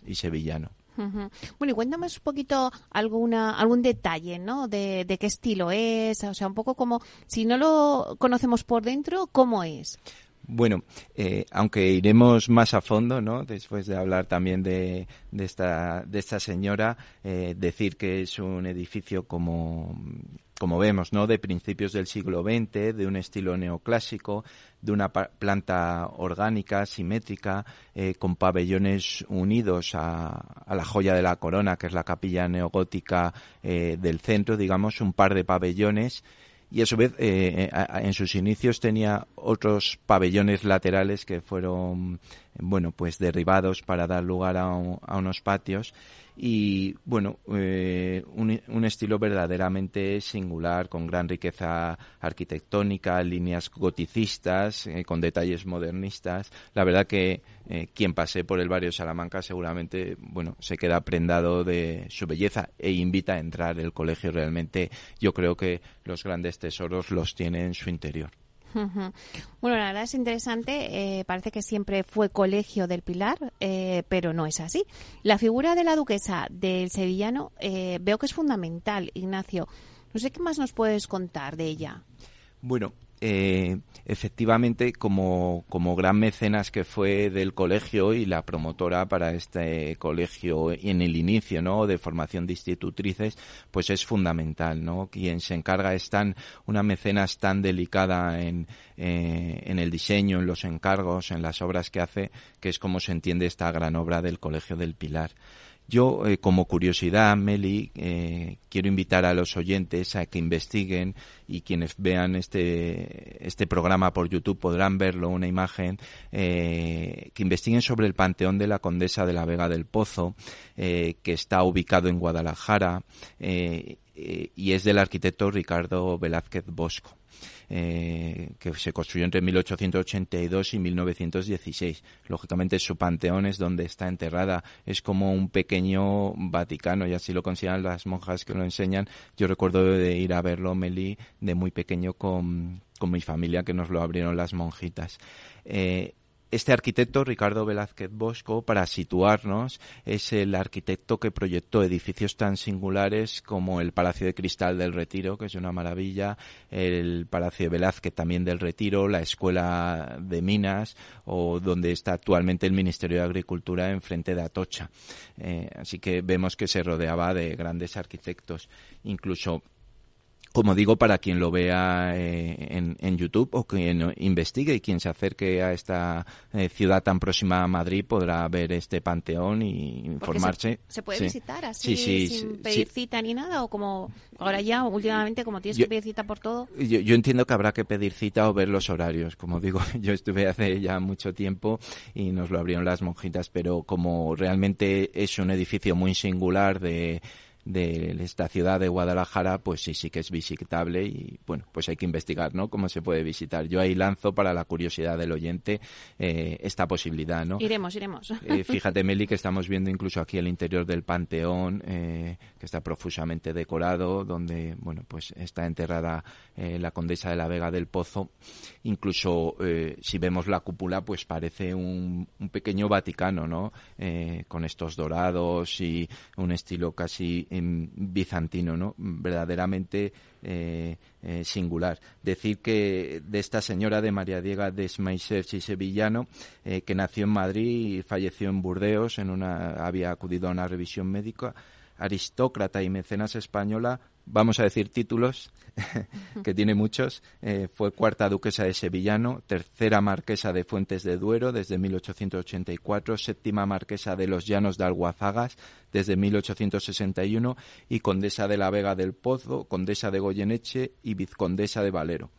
y 0.06 0.14
Sevillano. 0.14 0.70
Bueno, 0.96 1.72
y 1.72 1.74
cuéntame 1.74 2.06
un 2.06 2.12
poquito 2.22 2.70
alguna, 2.90 3.58
algún 3.58 3.80
detalle, 3.82 4.38
¿no? 4.38 4.68
De, 4.68 5.04
de, 5.06 5.18
qué 5.18 5.26
estilo 5.26 5.70
es, 5.70 6.22
o 6.24 6.34
sea, 6.34 6.46
un 6.46 6.54
poco 6.54 6.74
como, 6.74 7.00
si 7.26 7.46
no 7.46 7.56
lo 7.56 8.16
conocemos 8.18 8.62
por 8.62 8.82
dentro, 8.82 9.26
¿cómo 9.26 9.64
es? 9.64 9.98
Bueno, 10.44 10.82
eh, 11.14 11.46
aunque 11.52 11.88
iremos 11.92 12.48
más 12.48 12.74
a 12.74 12.80
fondo, 12.80 13.20
¿no? 13.20 13.44
Después 13.44 13.86
de 13.86 13.96
hablar 13.96 14.26
también 14.26 14.62
de, 14.62 15.06
de 15.30 15.44
esta, 15.44 16.02
de 16.04 16.18
esta 16.18 16.40
señora, 16.40 16.96
eh, 17.22 17.54
decir 17.56 17.96
que 17.96 18.22
es 18.22 18.38
un 18.40 18.66
edificio 18.66 19.22
como, 19.22 19.96
como 20.58 20.78
vemos, 20.78 21.12
¿no? 21.12 21.28
De 21.28 21.38
principios 21.38 21.92
del 21.92 22.08
siglo 22.08 22.42
XX, 22.42 22.96
de 22.96 23.06
un 23.06 23.16
estilo 23.16 23.56
neoclásico, 23.56 24.44
de 24.80 24.90
una 24.90 25.12
planta 25.12 26.08
orgánica, 26.08 26.86
simétrica, 26.86 27.64
eh, 27.94 28.16
con 28.16 28.34
pabellones 28.34 29.24
unidos 29.28 29.94
a, 29.94 30.26
a, 30.66 30.74
la 30.74 30.84
joya 30.84 31.14
de 31.14 31.22
la 31.22 31.36
corona, 31.36 31.76
que 31.76 31.86
es 31.86 31.92
la 31.92 32.04
capilla 32.04 32.48
neogótica 32.48 33.32
del 33.62 34.18
centro, 34.18 34.56
digamos, 34.56 35.00
un 35.00 35.12
par 35.12 35.34
de 35.34 35.44
pabellones 35.44 36.24
y 36.72 36.80
a 36.80 36.86
su 36.86 36.96
vez 36.96 37.12
eh, 37.18 37.68
eh, 37.70 37.86
en 38.02 38.14
sus 38.14 38.34
inicios 38.34 38.80
tenía 38.80 39.26
otros 39.34 39.98
pabellones 40.06 40.64
laterales 40.64 41.26
que 41.26 41.42
fueron 41.42 42.18
bueno 42.58 42.92
pues 42.92 43.18
derribados 43.18 43.82
para 43.82 44.06
dar 44.06 44.24
lugar 44.24 44.56
a, 44.56 44.68
unos 44.68 45.42
patios 45.42 45.92
y 46.36 46.94
bueno, 47.04 47.38
eh, 47.54 48.24
un, 48.34 48.84
estilo 48.84 49.18
verdaderamente 49.18 50.20
singular, 50.20 50.88
con 50.88 51.06
gran 51.06 51.28
riqueza 51.28 51.98
arquitectónica, 52.20 53.22
líneas 53.22 53.70
goticistas, 53.70 54.86
eh, 54.86 55.04
con 55.04 55.20
detalles 55.20 55.66
modernistas. 55.66 56.50
La 56.74 56.84
verdad 56.84 57.06
que 57.06 57.42
eh, 57.68 57.88
quien 57.94 58.14
pase 58.14 58.44
por 58.44 58.60
el 58.60 58.68
barrio 58.68 58.92
Salamanca 58.92 59.42
seguramente, 59.42 60.16
bueno, 60.18 60.56
se 60.58 60.76
queda 60.76 61.02
prendado 61.02 61.64
de 61.64 62.06
su 62.08 62.26
belleza 62.26 62.70
e 62.78 62.92
invita 62.92 63.34
a 63.34 63.38
entrar. 63.38 63.78
El 63.78 63.92
colegio 63.92 64.32
realmente, 64.32 64.90
yo 65.20 65.32
creo 65.34 65.56
que 65.56 65.82
los 66.04 66.24
grandes 66.24 66.58
tesoros 66.58 67.10
los 67.10 67.34
tiene 67.34 67.64
en 67.64 67.74
su 67.74 67.90
interior. 67.90 68.30
Bueno, 68.74 69.76
la 69.76 69.86
verdad 69.86 70.02
es 70.02 70.14
interesante. 70.14 71.18
Eh, 71.20 71.24
parece 71.24 71.50
que 71.50 71.62
siempre 71.62 72.02
fue 72.02 72.30
colegio 72.30 72.86
del 72.86 73.02
Pilar, 73.02 73.52
eh, 73.60 74.02
pero 74.08 74.32
no 74.32 74.46
es 74.46 74.60
así. 74.60 74.84
La 75.22 75.38
figura 75.38 75.74
de 75.74 75.84
la 75.84 75.96
duquesa 75.96 76.46
del 76.50 76.90
sevillano 76.90 77.52
eh, 77.60 77.98
veo 78.00 78.18
que 78.18 78.26
es 78.26 78.34
fundamental, 78.34 79.10
Ignacio. 79.14 79.68
No 80.12 80.20
sé 80.20 80.30
qué 80.30 80.40
más 80.40 80.58
nos 80.58 80.72
puedes 80.72 81.06
contar 81.06 81.56
de 81.56 81.66
ella. 81.66 82.02
Bueno, 82.60 82.92
eh, 83.20 83.78
efectivamente, 84.04 84.92
como, 84.92 85.64
como 85.68 85.94
gran 85.96 86.18
mecenas 86.18 86.70
que 86.70 86.84
fue 86.84 87.30
del 87.30 87.54
colegio 87.54 88.14
y 88.14 88.26
la 88.26 88.44
promotora 88.44 89.06
para 89.06 89.32
este 89.32 89.96
colegio 89.96 90.72
en 90.72 91.02
el 91.02 91.16
inicio, 91.16 91.62
¿no? 91.62 91.86
De 91.86 91.98
formación 91.98 92.46
de 92.46 92.54
institutrices, 92.54 93.36
pues 93.70 93.90
es 93.90 94.04
fundamental, 94.04 94.84
¿no? 94.84 95.08
Quien 95.10 95.40
se 95.40 95.54
encarga 95.54 95.94
es 95.94 96.10
tan, 96.10 96.36
una 96.66 96.82
mecenas 96.82 97.38
tan 97.38 97.62
delicada 97.62 98.42
en, 98.42 98.66
eh, 98.96 99.62
en 99.64 99.78
el 99.78 99.90
diseño, 99.90 100.40
en 100.40 100.46
los 100.46 100.64
encargos, 100.64 101.30
en 101.30 101.42
las 101.42 101.62
obras 101.62 101.90
que 101.90 102.00
hace, 102.00 102.30
que 102.60 102.68
es 102.68 102.78
como 102.78 103.00
se 103.00 103.12
entiende 103.12 103.46
esta 103.46 103.70
gran 103.72 103.96
obra 103.96 104.22
del 104.22 104.38
Colegio 104.38 104.76
del 104.76 104.94
Pilar. 104.94 105.32
Yo, 105.88 106.26
eh, 106.26 106.38
como 106.38 106.64
curiosidad, 106.64 107.36
Meli, 107.36 107.90
eh, 107.94 108.56
quiero 108.70 108.88
invitar 108.88 109.26
a 109.26 109.34
los 109.34 109.56
oyentes 109.56 110.16
a 110.16 110.24
que 110.26 110.38
investiguen 110.38 111.14
y 111.46 111.60
quienes 111.60 111.94
vean 111.98 112.34
este, 112.34 113.46
este 113.46 113.66
programa 113.66 114.12
por 114.12 114.28
YouTube 114.28 114.58
podrán 114.58 114.96
verlo, 114.96 115.28
una 115.28 115.46
imagen, 115.46 115.98
eh, 116.30 117.30
que 117.34 117.42
investiguen 117.42 117.82
sobre 117.82 118.06
el 118.06 118.14
Panteón 118.14 118.56
de 118.56 118.68
la 118.68 118.78
Condesa 118.78 119.26
de 119.26 119.34
la 119.34 119.44
Vega 119.44 119.68
del 119.68 119.84
Pozo, 119.84 120.34
que 120.76 121.20
está 121.24 121.62
ubicado 121.62 122.08
en 122.08 122.18
Guadalajara 122.18 123.02
y 123.38 124.72
es 124.72 124.84
del 124.84 124.98
arquitecto 124.98 125.50
Ricardo 125.50 126.18
Velázquez 126.18 126.64
Bosco. 126.66 127.16
Eh, 127.74 128.50
que 128.58 128.74
se 128.74 128.92
construyó 128.92 129.24
entre 129.24 129.40
1882 129.40 130.74
y 130.74 130.78
1916. 130.78 132.04
Lógicamente 132.26 132.78
su 132.78 132.96
panteón 132.96 133.46
es 133.46 133.56
donde 133.56 133.86
está 133.86 134.08
enterrada, 134.08 134.62
es 134.84 135.00
como 135.00 135.32
un 135.32 135.48
pequeño 135.48 136.34
Vaticano 136.36 137.06
y 137.06 137.14
así 137.14 137.32
lo 137.32 137.42
consideran 137.42 137.82
las 137.82 138.04
monjas 138.04 138.44
que 138.44 138.52
lo 138.52 138.62
enseñan. 138.62 139.08
Yo 139.38 139.46
recuerdo 139.46 139.84
de 139.84 140.18
ir 140.18 140.34
a 140.34 140.42
verlo, 140.42 140.74
Meli, 140.74 141.16
de 141.40 141.54
muy 141.54 141.70
pequeño 141.70 142.12
con, 142.12 142.82
con 142.98 143.10
mi 143.10 143.22
familia 143.22 143.62
que 143.62 143.72
nos 143.72 143.88
lo 143.88 144.02
abrieron 144.02 144.36
las 144.36 144.52
monjitas. 144.52 145.16
Eh, 145.64 146.12
este 146.52 146.72
arquitecto, 146.72 147.24
Ricardo 147.24 147.64
Velázquez 147.64 148.10
Bosco, 148.12 148.60
para 148.60 148.86
situarnos, 148.86 149.80
es 150.04 150.34
el 150.34 150.54
arquitecto 150.54 151.18
que 151.18 151.30
proyectó 151.30 151.82
edificios 151.82 152.36
tan 152.36 152.58
singulares 152.58 153.40
como 153.40 153.80
el 153.80 153.92
Palacio 153.92 154.26
de 154.26 154.34
Cristal 154.34 154.76
del 154.76 154.92
Retiro, 154.92 155.38
que 155.38 155.46
es 155.46 155.54
una 155.54 155.72
maravilla, 155.72 156.36
el 156.70 157.26
Palacio 157.26 157.64
de 157.64 157.70
Velázquez 157.70 158.12
también 158.14 158.44
del 158.44 158.60
Retiro, 158.60 159.08
la 159.08 159.22
Escuela 159.22 160.18
de 160.20 160.42
Minas 160.42 160.94
o 161.24 161.58
donde 161.58 161.90
está 161.90 162.12
actualmente 162.12 162.66
el 162.66 162.74
Ministerio 162.74 163.16
de 163.16 163.24
Agricultura 163.24 163.90
enfrente 163.90 164.34
de 164.34 164.42
Atocha. 164.42 164.90
Eh, 165.38 165.70
así 165.74 165.98
que 165.98 166.20
vemos 166.20 166.54
que 166.54 166.68
se 166.68 166.82
rodeaba 166.82 167.32
de 167.32 167.56
grandes 167.56 167.96
arquitectos. 167.96 168.68
Incluso 169.04 169.62
como 170.52 170.74
digo, 170.74 170.96
para 170.96 171.18
quien 171.18 171.38
lo 171.40 171.50
vea 171.50 172.12
eh, 172.16 172.68
en, 172.70 172.96
en, 173.00 173.16
YouTube 173.16 173.48
o 173.52 173.64
quien 173.64 174.12
investigue 174.18 174.74
y 174.74 174.80
quien 174.80 175.00
se 175.00 175.08
acerque 175.08 175.62
a 175.62 175.72
esta 175.72 176.26
eh, 176.52 176.68
ciudad 176.68 177.02
tan 177.02 177.18
próxima 177.18 177.62
a 177.62 177.68
Madrid 177.68 178.04
podrá 178.04 178.46
ver 178.48 178.72
este 178.72 179.00
panteón 179.00 179.62
y 179.62 180.00
informarse. 180.04 180.80
Se, 180.88 181.02
puede 181.02 181.20
visitar 181.20 181.64
así 181.64 181.96
sin 181.96 182.58
pedir 182.58 182.88
cita 182.88 183.20
ni 183.22 183.34
nada 183.34 183.62
o 183.64 183.68
como 183.68 184.10
ahora 184.38 184.60
ya 184.60 184.84
últimamente 184.84 185.44
como 185.44 185.60
tienes 185.60 185.78
que 185.78 185.86
pedir 185.86 186.02
cita 186.02 186.24
por 186.24 186.38
todo. 186.38 186.68
Yo, 186.78 187.00
yo, 187.00 187.14
entiendo 187.14 187.46
que 187.46 187.54
habrá 187.54 187.72
que 187.72 187.84
pedir 187.84 188.12
cita 188.12 188.48
o 188.48 188.52
ver 188.52 188.68
los 188.68 188.90
horarios. 188.90 189.36
Como 189.36 189.60
digo, 189.60 189.80
yo 190.00 190.12
estuve 190.12 190.46
hace 190.48 190.80
ya 190.80 191.00
mucho 191.00 191.32
tiempo 191.32 191.78
y 192.14 192.32
nos 192.32 192.50
lo 192.50 192.58
abrieron 192.58 192.84
las 192.84 193.02
monjitas, 193.02 193.48
pero 193.48 193.82
como 193.82 194.36
realmente 194.36 195.10
es 195.14 195.38
un 195.38 195.50
edificio 195.50 195.96
muy 195.96 196.14
singular 196.14 196.80
de 196.80 197.22
de 197.64 198.16
esta 198.20 198.48
ciudad 198.48 198.80
de 198.80 198.88
Guadalajara, 198.88 199.58
pues 199.58 199.82
sí, 199.82 199.94
sí 199.94 200.10
que 200.10 200.20
es 200.20 200.30
visitable 200.30 201.04
y 201.04 201.38
bueno, 201.46 201.64
pues 201.72 201.88
hay 201.88 201.96
que 201.96 202.04
investigar, 202.04 202.54
¿no? 202.54 202.68
Cómo 202.68 202.88
se 202.88 203.02
puede 203.02 203.22
visitar. 203.22 203.66
Yo 203.66 203.80
ahí 203.80 203.94
lanzo 203.94 204.34
para 204.34 204.52
la 204.52 204.64
curiosidad 204.64 205.16
del 205.16 205.32
oyente 205.32 205.80
eh, 206.18 206.58
esta 206.60 206.88
posibilidad, 206.88 207.44
¿no? 207.44 207.58
Iremos, 207.60 207.94
iremos. 207.94 208.32
Eh, 208.44 208.64
fíjate, 208.64 209.04
Meli, 209.04 209.26
que 209.26 209.36
estamos 209.36 209.68
viendo 209.68 209.90
incluso 209.90 210.20
aquí 210.20 210.38
el 210.38 210.48
interior 210.48 210.84
del 210.84 211.04
Panteón, 211.04 211.82
eh, 211.86 212.36
que 212.58 212.66
está 212.66 212.80
profusamente 212.80 213.52
decorado, 213.52 214.24
donde, 214.24 214.74
bueno, 214.78 215.04
pues 215.06 215.32
está 215.36 215.66
enterrada 215.66 216.24
la 216.56 216.90
condesa 216.90 217.30
de 217.30 217.36
la 217.36 217.48
Vega 217.48 217.70
del 217.70 217.86
Pozo. 217.86 218.30
Incluso 218.84 219.56
si 220.00 220.18
vemos 220.18 220.46
la 220.46 220.60
cúpula, 220.60 221.04
pues 221.04 221.24
parece 221.24 221.74
un, 221.74 222.28
un 222.38 222.48
pequeño 222.50 222.88
Vaticano, 222.88 223.46
¿no? 223.46 223.72
con 224.48 224.64
estos 224.64 224.96
dorados 224.96 225.80
y 225.80 226.08
un 226.36 226.52
estilo 226.52 226.92
casi 226.92 227.46
bizantino, 227.60 228.76
¿no? 228.76 228.94
Verdaderamente 228.96 230.12
eh, 230.42 230.96
eh, 231.22 231.44
singular. 231.44 232.00
Decir 232.22 232.58
que 232.58 233.22
de 233.24 233.38
esta 233.38 233.60
señora 233.60 234.00
de 234.00 234.12
María 234.12 234.40
Diega 234.40 234.70
de 234.70 234.88
Smaisers 234.88 235.54
y 235.54 235.60
Sevillano, 235.60 236.28
eh, 236.64 236.82
que 236.82 236.94
nació 236.94 237.24
en 237.24 237.30
Madrid 237.30 237.98
y 237.98 238.02
falleció 238.02 238.48
en 238.48 238.62
Burdeos, 238.62 239.18
en 239.18 239.30
una, 239.30 239.74
había 239.74 240.10
acudido 240.10 240.48
a 240.48 240.52
una 240.52 240.66
revisión 240.66 241.08
médica, 241.08 241.54
aristócrata 241.98 242.82
y 242.82 242.90
mecenas 242.90 243.36
española, 243.36 244.00
vamos 244.26 244.60
a 244.60 244.64
decir 244.64 244.88
títulos, 244.90 245.50
que 246.44 246.54
tiene 246.54 246.74
muchos. 246.74 247.22
Eh, 247.40 247.68
fue 247.72 247.92
cuarta 247.92 248.28
duquesa 248.28 248.64
de 248.64 248.74
Sevillano, 248.74 249.42
tercera 249.46 250.00
marquesa 250.00 250.52
de 250.52 250.64
Fuentes 250.64 251.02
de 251.02 251.16
Duero 251.16 251.52
desde 251.52 251.78
1884, 251.78 253.16
séptima 253.16 253.66
marquesa 253.66 254.16
de 254.16 254.26
los 254.26 254.46
Llanos 254.46 254.78
de 254.78 254.84
Alguazagas 254.84 255.56
desde 255.92 256.16
1861 256.16 257.56
y 257.88 258.00
condesa 258.00 258.48
de 258.48 258.56
la 258.56 258.70
Vega 258.70 258.94
del 258.94 259.14
Pozo, 259.14 259.64
condesa 259.64 260.10
de 260.10 260.20
Goyeneche 260.20 260.92
y 261.02 261.14
vizcondesa 261.14 261.82
de 261.82 261.90
Valero. 261.90 262.30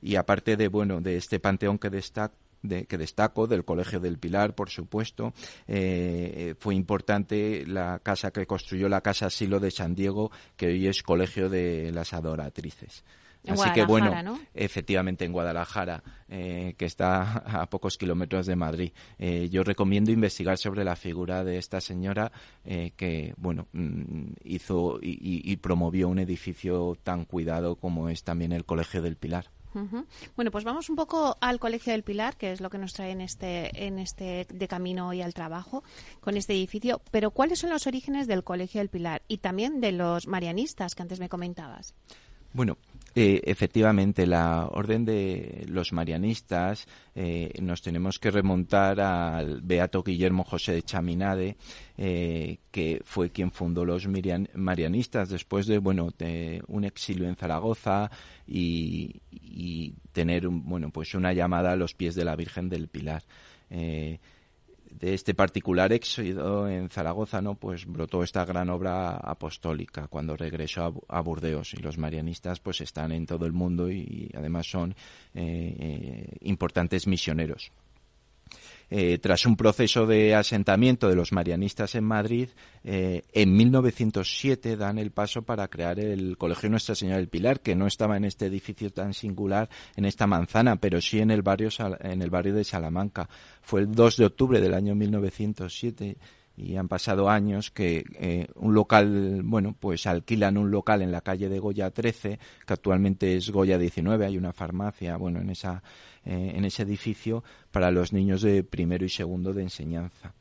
Y 0.00 0.16
aparte 0.16 0.56
de 0.56 0.68
bueno 0.68 1.00
de 1.00 1.16
este 1.16 1.40
panteón 1.40 1.78
que 1.78 1.88
destaca 1.88 2.34
que 2.68 2.98
destaco, 2.98 3.46
del 3.46 3.64
Colegio 3.64 4.00
del 4.00 4.18
Pilar, 4.18 4.54
por 4.54 4.70
supuesto. 4.70 5.32
Eh, 5.66 6.54
fue 6.58 6.74
importante 6.74 7.64
la 7.66 7.98
casa 8.00 8.30
que 8.30 8.46
construyó 8.46 8.88
la 8.88 9.00
Casa 9.00 9.30
Silo 9.30 9.60
de 9.60 9.70
San 9.70 9.94
Diego, 9.94 10.30
que 10.56 10.66
hoy 10.66 10.86
es 10.86 11.02
Colegio 11.02 11.48
de 11.48 11.90
las 11.92 12.12
Adoratrices. 12.12 13.04
Así 13.46 13.70
que 13.74 13.84
bueno, 13.84 14.38
efectivamente 14.54 15.26
en 15.26 15.32
Guadalajara, 15.32 16.02
eh, 16.30 16.74
que 16.78 16.86
está 16.86 17.22
a 17.62 17.68
pocos 17.68 17.98
kilómetros 17.98 18.46
de 18.46 18.56
Madrid. 18.56 18.92
Eh, 19.18 19.50
yo 19.50 19.62
recomiendo 19.62 20.10
investigar 20.10 20.56
sobre 20.56 20.82
la 20.82 20.96
figura 20.96 21.44
de 21.44 21.58
esta 21.58 21.82
señora 21.82 22.32
que, 22.64 23.34
bueno, 23.36 23.68
mm, 23.72 24.32
hizo 24.44 24.98
y 25.02 25.54
promovió 25.58 26.08
un 26.08 26.18
edificio 26.18 26.96
tan 27.02 27.26
cuidado 27.26 27.76
como 27.76 28.08
es 28.08 28.24
también 28.24 28.52
el 28.52 28.64
Colegio 28.64 29.02
del 29.02 29.16
Pilar. 29.16 29.50
Bueno, 30.36 30.50
pues 30.50 30.64
vamos 30.64 30.88
un 30.88 30.96
poco 30.96 31.36
al 31.40 31.58
Colegio 31.58 31.92
del 31.92 32.02
Pilar, 32.02 32.36
que 32.36 32.52
es 32.52 32.60
lo 32.60 32.70
que 32.70 32.78
nos 32.78 32.92
trae 32.92 33.10
en 33.10 33.20
este, 33.20 33.86
en 33.86 33.98
este 33.98 34.46
de 34.52 34.68
camino 34.68 35.12
y 35.12 35.22
al 35.22 35.34
trabajo 35.34 35.82
con 36.20 36.36
este 36.36 36.52
edificio. 36.52 37.00
Pero 37.10 37.30
¿cuáles 37.30 37.58
son 37.58 37.70
los 37.70 37.86
orígenes 37.86 38.26
del 38.26 38.44
Colegio 38.44 38.80
del 38.80 38.88
Pilar 38.88 39.22
y 39.28 39.38
también 39.38 39.80
de 39.80 39.92
los 39.92 40.26
marianistas 40.26 40.94
que 40.94 41.02
antes 41.02 41.20
me 41.20 41.28
comentabas? 41.28 41.94
Bueno, 42.54 42.78
eh, 43.16 43.42
efectivamente, 43.44 44.28
la 44.28 44.66
orden 44.66 45.04
de 45.04 45.66
los 45.68 45.92
marianistas 45.92 46.86
eh, 47.16 47.52
nos 47.60 47.82
tenemos 47.82 48.20
que 48.20 48.30
remontar 48.30 49.00
al 49.00 49.60
Beato 49.60 50.04
Guillermo 50.04 50.44
José 50.44 50.72
de 50.72 50.82
Chaminade, 50.82 51.56
eh, 51.98 52.58
que 52.70 53.02
fue 53.04 53.30
quien 53.30 53.50
fundó 53.50 53.84
los 53.84 54.06
marianistas 54.54 55.30
después 55.30 55.66
de 55.66 55.78
bueno 55.78 56.10
un 56.68 56.84
exilio 56.84 57.28
en 57.28 57.34
Zaragoza 57.34 58.08
y, 58.46 59.20
tener 60.12 60.46
bueno 60.48 60.90
pues 60.90 61.14
una 61.14 61.32
llamada 61.32 61.72
a 61.72 61.76
los 61.76 61.94
pies 61.94 62.14
de 62.14 62.24
la 62.24 62.36
Virgen 62.36 62.68
del 62.68 62.86
Pilar 62.86 63.24
de 64.98 65.14
este 65.14 65.34
particular 65.34 65.92
éxodo 65.92 66.68
en 66.68 66.88
Zaragoza, 66.88 67.42
¿no? 67.42 67.54
Pues 67.56 67.86
brotó 67.86 68.22
esta 68.22 68.44
gran 68.44 68.70
obra 68.70 69.16
apostólica 69.16 70.06
cuando 70.08 70.36
regresó 70.36 71.02
a, 71.08 71.20
Burdeos 71.20 71.74
y 71.74 71.78
los 71.78 71.98
marianistas 71.98 72.60
pues 72.60 72.80
están 72.80 73.12
en 73.12 73.26
todo 73.26 73.46
el 73.46 73.52
mundo 73.52 73.90
y, 73.90 74.30
además 74.34 74.66
son 74.66 74.94
eh, 75.34 75.76
eh, 75.78 76.36
importantes 76.42 77.06
misioneros. 77.06 77.72
Eh, 78.90 79.18
tras 79.18 79.46
un 79.46 79.56
proceso 79.56 80.06
de 80.06 80.34
asentamiento 80.34 81.08
de 81.08 81.16
los 81.16 81.32
marianistas 81.32 81.94
en 81.94 82.04
Madrid, 82.04 82.48
eh, 82.84 83.22
en 83.32 83.56
1907 83.56 84.76
dan 84.76 84.98
el 84.98 85.10
paso 85.10 85.42
para 85.42 85.68
crear 85.68 85.98
el 85.98 86.36
Colegio 86.36 86.70
Nuestra 86.70 86.94
Señora 86.94 87.16
del 87.18 87.28
Pilar, 87.28 87.60
que 87.60 87.74
no 87.74 87.86
estaba 87.86 88.16
en 88.16 88.24
este 88.24 88.46
edificio 88.46 88.90
tan 88.90 89.14
singular, 89.14 89.68
en 89.96 90.04
esta 90.04 90.26
manzana, 90.26 90.76
pero 90.76 91.00
sí 91.00 91.20
en 91.20 91.30
el 91.30 91.42
barrio, 91.42 91.70
en 92.00 92.22
el 92.22 92.30
barrio 92.30 92.54
de 92.54 92.64
Salamanca. 92.64 93.28
Fue 93.62 93.80
el 93.80 93.92
2 93.92 94.18
de 94.18 94.26
octubre 94.26 94.60
del 94.60 94.74
año 94.74 94.94
1907 94.94 96.16
y 96.56 96.76
han 96.76 96.88
pasado 96.88 97.28
años 97.28 97.70
que 97.70 98.04
eh, 98.14 98.46
un 98.54 98.74
local, 98.74 99.42
bueno, 99.44 99.74
pues 99.78 100.06
alquilan 100.06 100.56
un 100.56 100.70
local 100.70 101.02
en 101.02 101.10
la 101.10 101.20
calle 101.20 101.48
de 101.48 101.58
Goya 101.58 101.90
13, 101.90 102.38
que 102.66 102.72
actualmente 102.72 103.36
es 103.36 103.50
Goya 103.50 103.76
19, 103.76 104.26
hay 104.26 104.38
una 104.38 104.52
farmacia, 104.52 105.16
bueno, 105.16 105.40
en 105.40 105.50
esa 105.50 105.82
eh, 106.24 106.52
en 106.54 106.64
ese 106.64 106.82
edificio 106.82 107.44
para 107.70 107.90
los 107.90 108.12
niños 108.12 108.42
de 108.42 108.64
primero 108.64 109.04
y 109.04 109.08
segundo 109.08 109.52
de 109.52 109.62
enseñanza. 109.62 110.34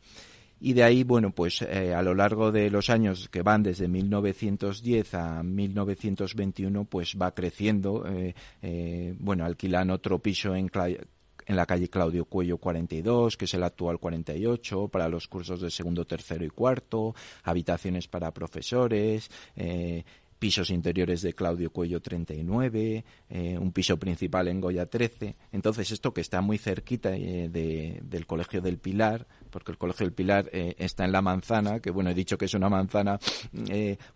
Y 0.60 0.74
de 0.74 0.84
ahí, 0.84 1.04
bueno, 1.04 1.32
pues 1.32 1.62
eh, 1.62 1.94
a 1.94 2.02
lo 2.02 2.16
largo 2.16 2.52
de 2.52 2.70
los 2.70 2.90
años 2.90 3.28
que 3.30 3.42
van 3.42 3.64
desde 3.64 3.90
1910 3.90 5.14
a 5.14 5.44
1921, 5.44 6.86
pues 6.86 7.18
va 7.22 7.34
creciendo. 7.34 8.06
bueno, 9.20 9.44
alquilan 9.44 9.90
otro 9.90 10.20
piso 10.20 10.56
en, 10.56 10.70
la 11.48 11.66
calle 11.66 11.90
Claudio 11.90 12.26
Cuello 12.26 12.58
42, 12.58 13.36
que 13.36 13.46
es 13.46 13.54
el 13.54 13.64
actual 13.64 14.00
48, 14.00 14.88
para 14.88 15.10
los 15.10 15.28
cursos 15.28 15.62
de 15.62 15.70
segundo, 15.70 16.06
tercero 16.06 16.46
y 16.46 16.50
cuarto, 16.50 17.14
habitaciones 17.44 18.08
para 18.08 18.32
profesores, 18.32 19.30
eh, 19.56 20.04
pisos 20.44 20.72
interiores 20.72 21.22
de 21.22 21.32
Claudio 21.32 21.72
Cuello 21.72 22.02
39, 22.02 23.06
eh, 23.30 23.58
un 23.58 23.72
piso 23.72 23.98
principal 23.98 24.50
en 24.50 24.60
Goya 24.60 24.88
13. 24.88 25.38
Entonces, 25.54 25.89
esto 25.91 26.14
que 26.14 26.20
está 26.20 26.41
muy 26.41 26.58
cerquita 26.58 27.16
eh, 27.16 27.48
del 27.50 28.26
Colegio 28.26 28.60
del 28.60 28.78
Pilar, 28.78 29.26
porque 29.50 29.72
el 29.72 29.78
Colegio 29.78 30.06
del 30.06 30.14
Pilar 30.14 30.50
eh, 30.52 30.76
está 30.80 31.06
en 31.06 31.14
la 31.14 31.22
manzana, 31.22 31.80
que 31.80 31.91
bueno, 31.91 32.10
he 32.10 32.14
dicho 32.14 32.38
que 32.38 32.44
es 32.44 32.54
una 32.56 32.68
manzana 32.68 33.22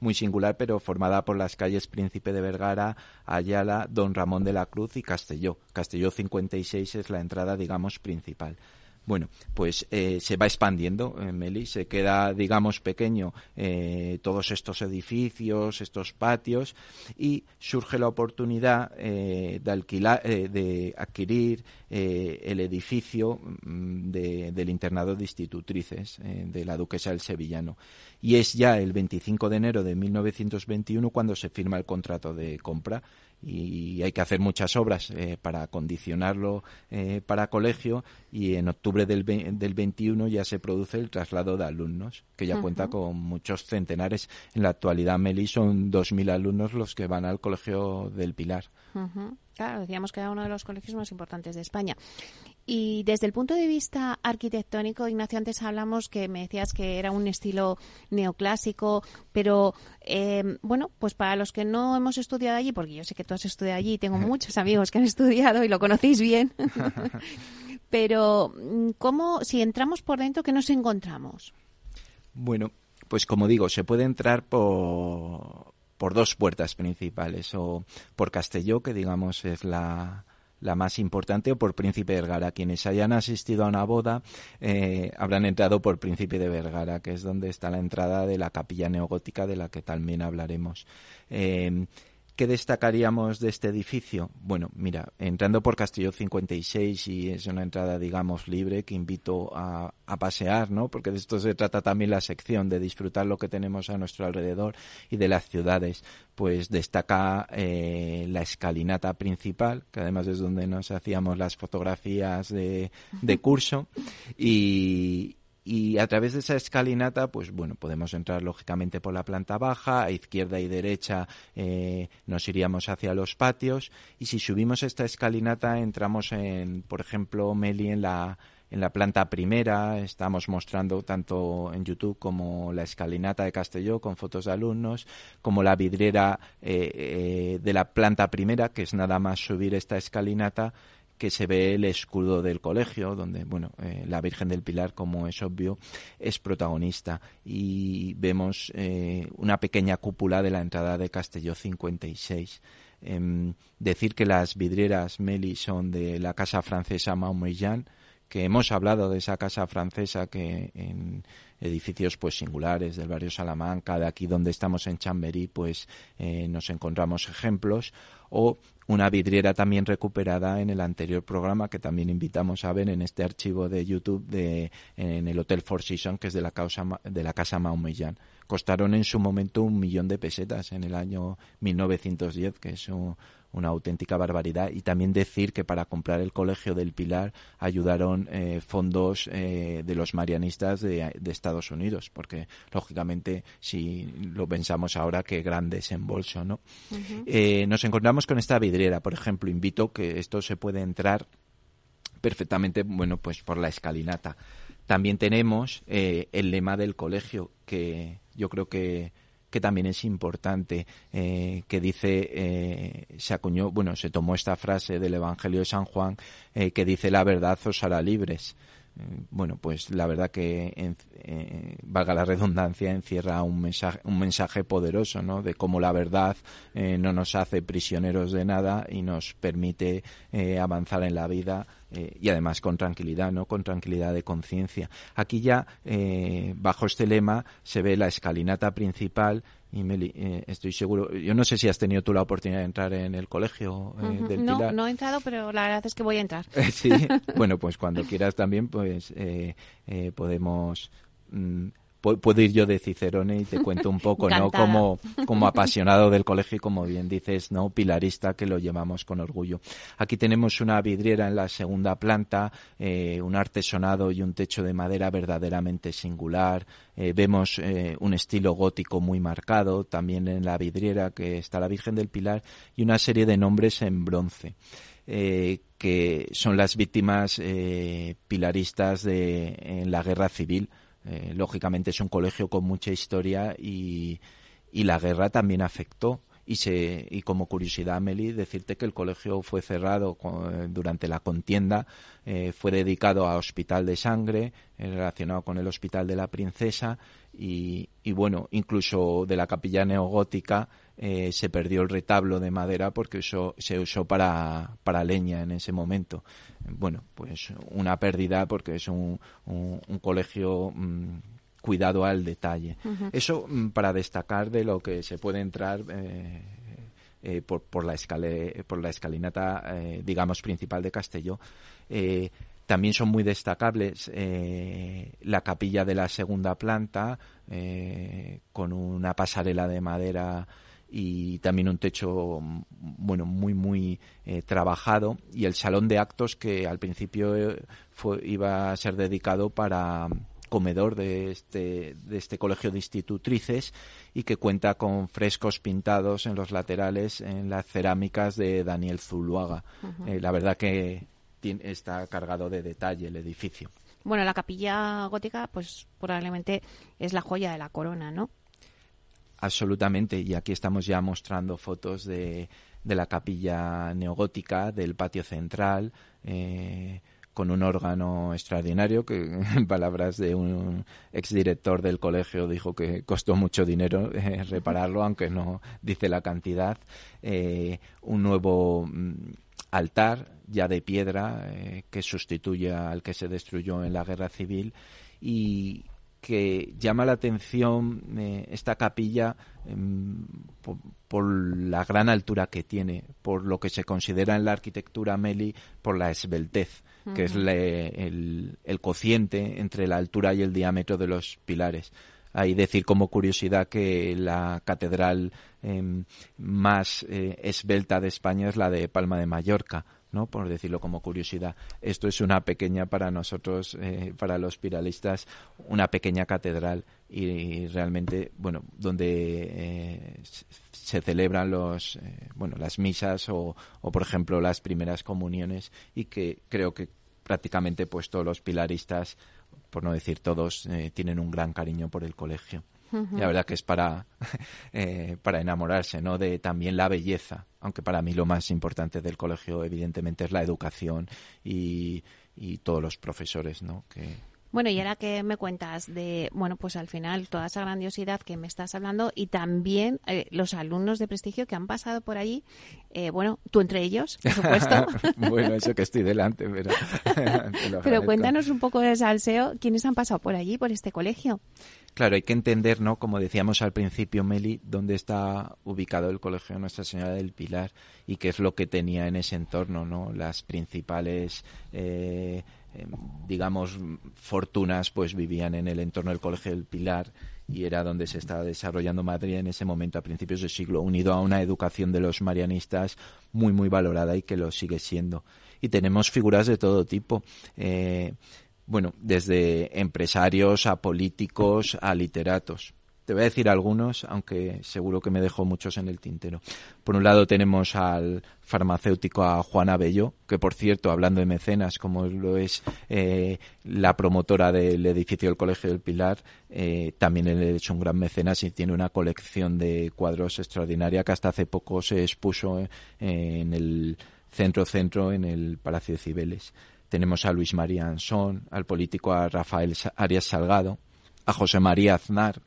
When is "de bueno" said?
445.94-446.56